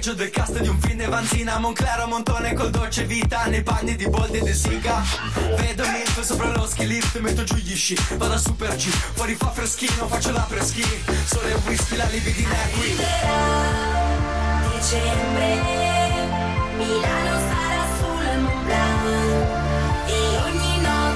Peggio 0.00 0.14
del 0.14 0.30
cast 0.30 0.58
di 0.58 0.66
un 0.66 0.80
film 0.80 1.06
Vanzina. 1.10 1.58
Monclero 1.58 2.06
Montone 2.06 2.54
col 2.54 2.70
dolce 2.70 3.04
vita 3.04 3.44
Nei 3.44 3.62
panni 3.62 3.96
di 3.96 4.08
Boldi 4.08 4.38
e 4.38 4.40
De 4.40 4.54
Siga 4.54 5.02
Vedo 5.58 5.86
Milf 5.90 6.22
sopra 6.22 6.50
lo 6.52 6.66
ski 6.66 6.86
lift 6.86 7.18
Metto 7.18 7.44
giù 7.44 7.56
gli 7.56 7.76
sci. 7.76 7.94
Vado 8.16 8.32
a 8.32 8.38
super 8.38 8.74
G 8.76 8.88
Fuori 8.88 9.34
fa 9.34 9.50
freschino 9.50 10.08
Faccio 10.08 10.32
la 10.32 10.46
preschi. 10.48 10.82
Sole 11.26 11.50
e 11.50 11.54
whisky 11.66 11.96
La 11.96 12.06
libidina 12.06 12.50
è 12.50 12.70
qui 12.70 12.96
dicembre 14.72 15.60
Milano 16.78 17.38
sarà 17.38 17.86
sul 17.98 18.40
Mont 18.40 18.64
Blanc. 18.64 19.04
E 20.06 20.36
ogni 20.46 20.80
notte 20.80 21.10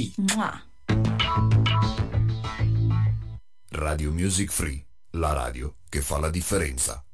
Free. 0.00 0.12
Radio 3.70 4.12
Music 4.12 4.50
Free. 4.50 4.84
La 5.10 5.32
radio 5.32 5.74
che 5.88 6.00
fa 6.00 6.18
la 6.18 6.30
differenza. 6.30 7.04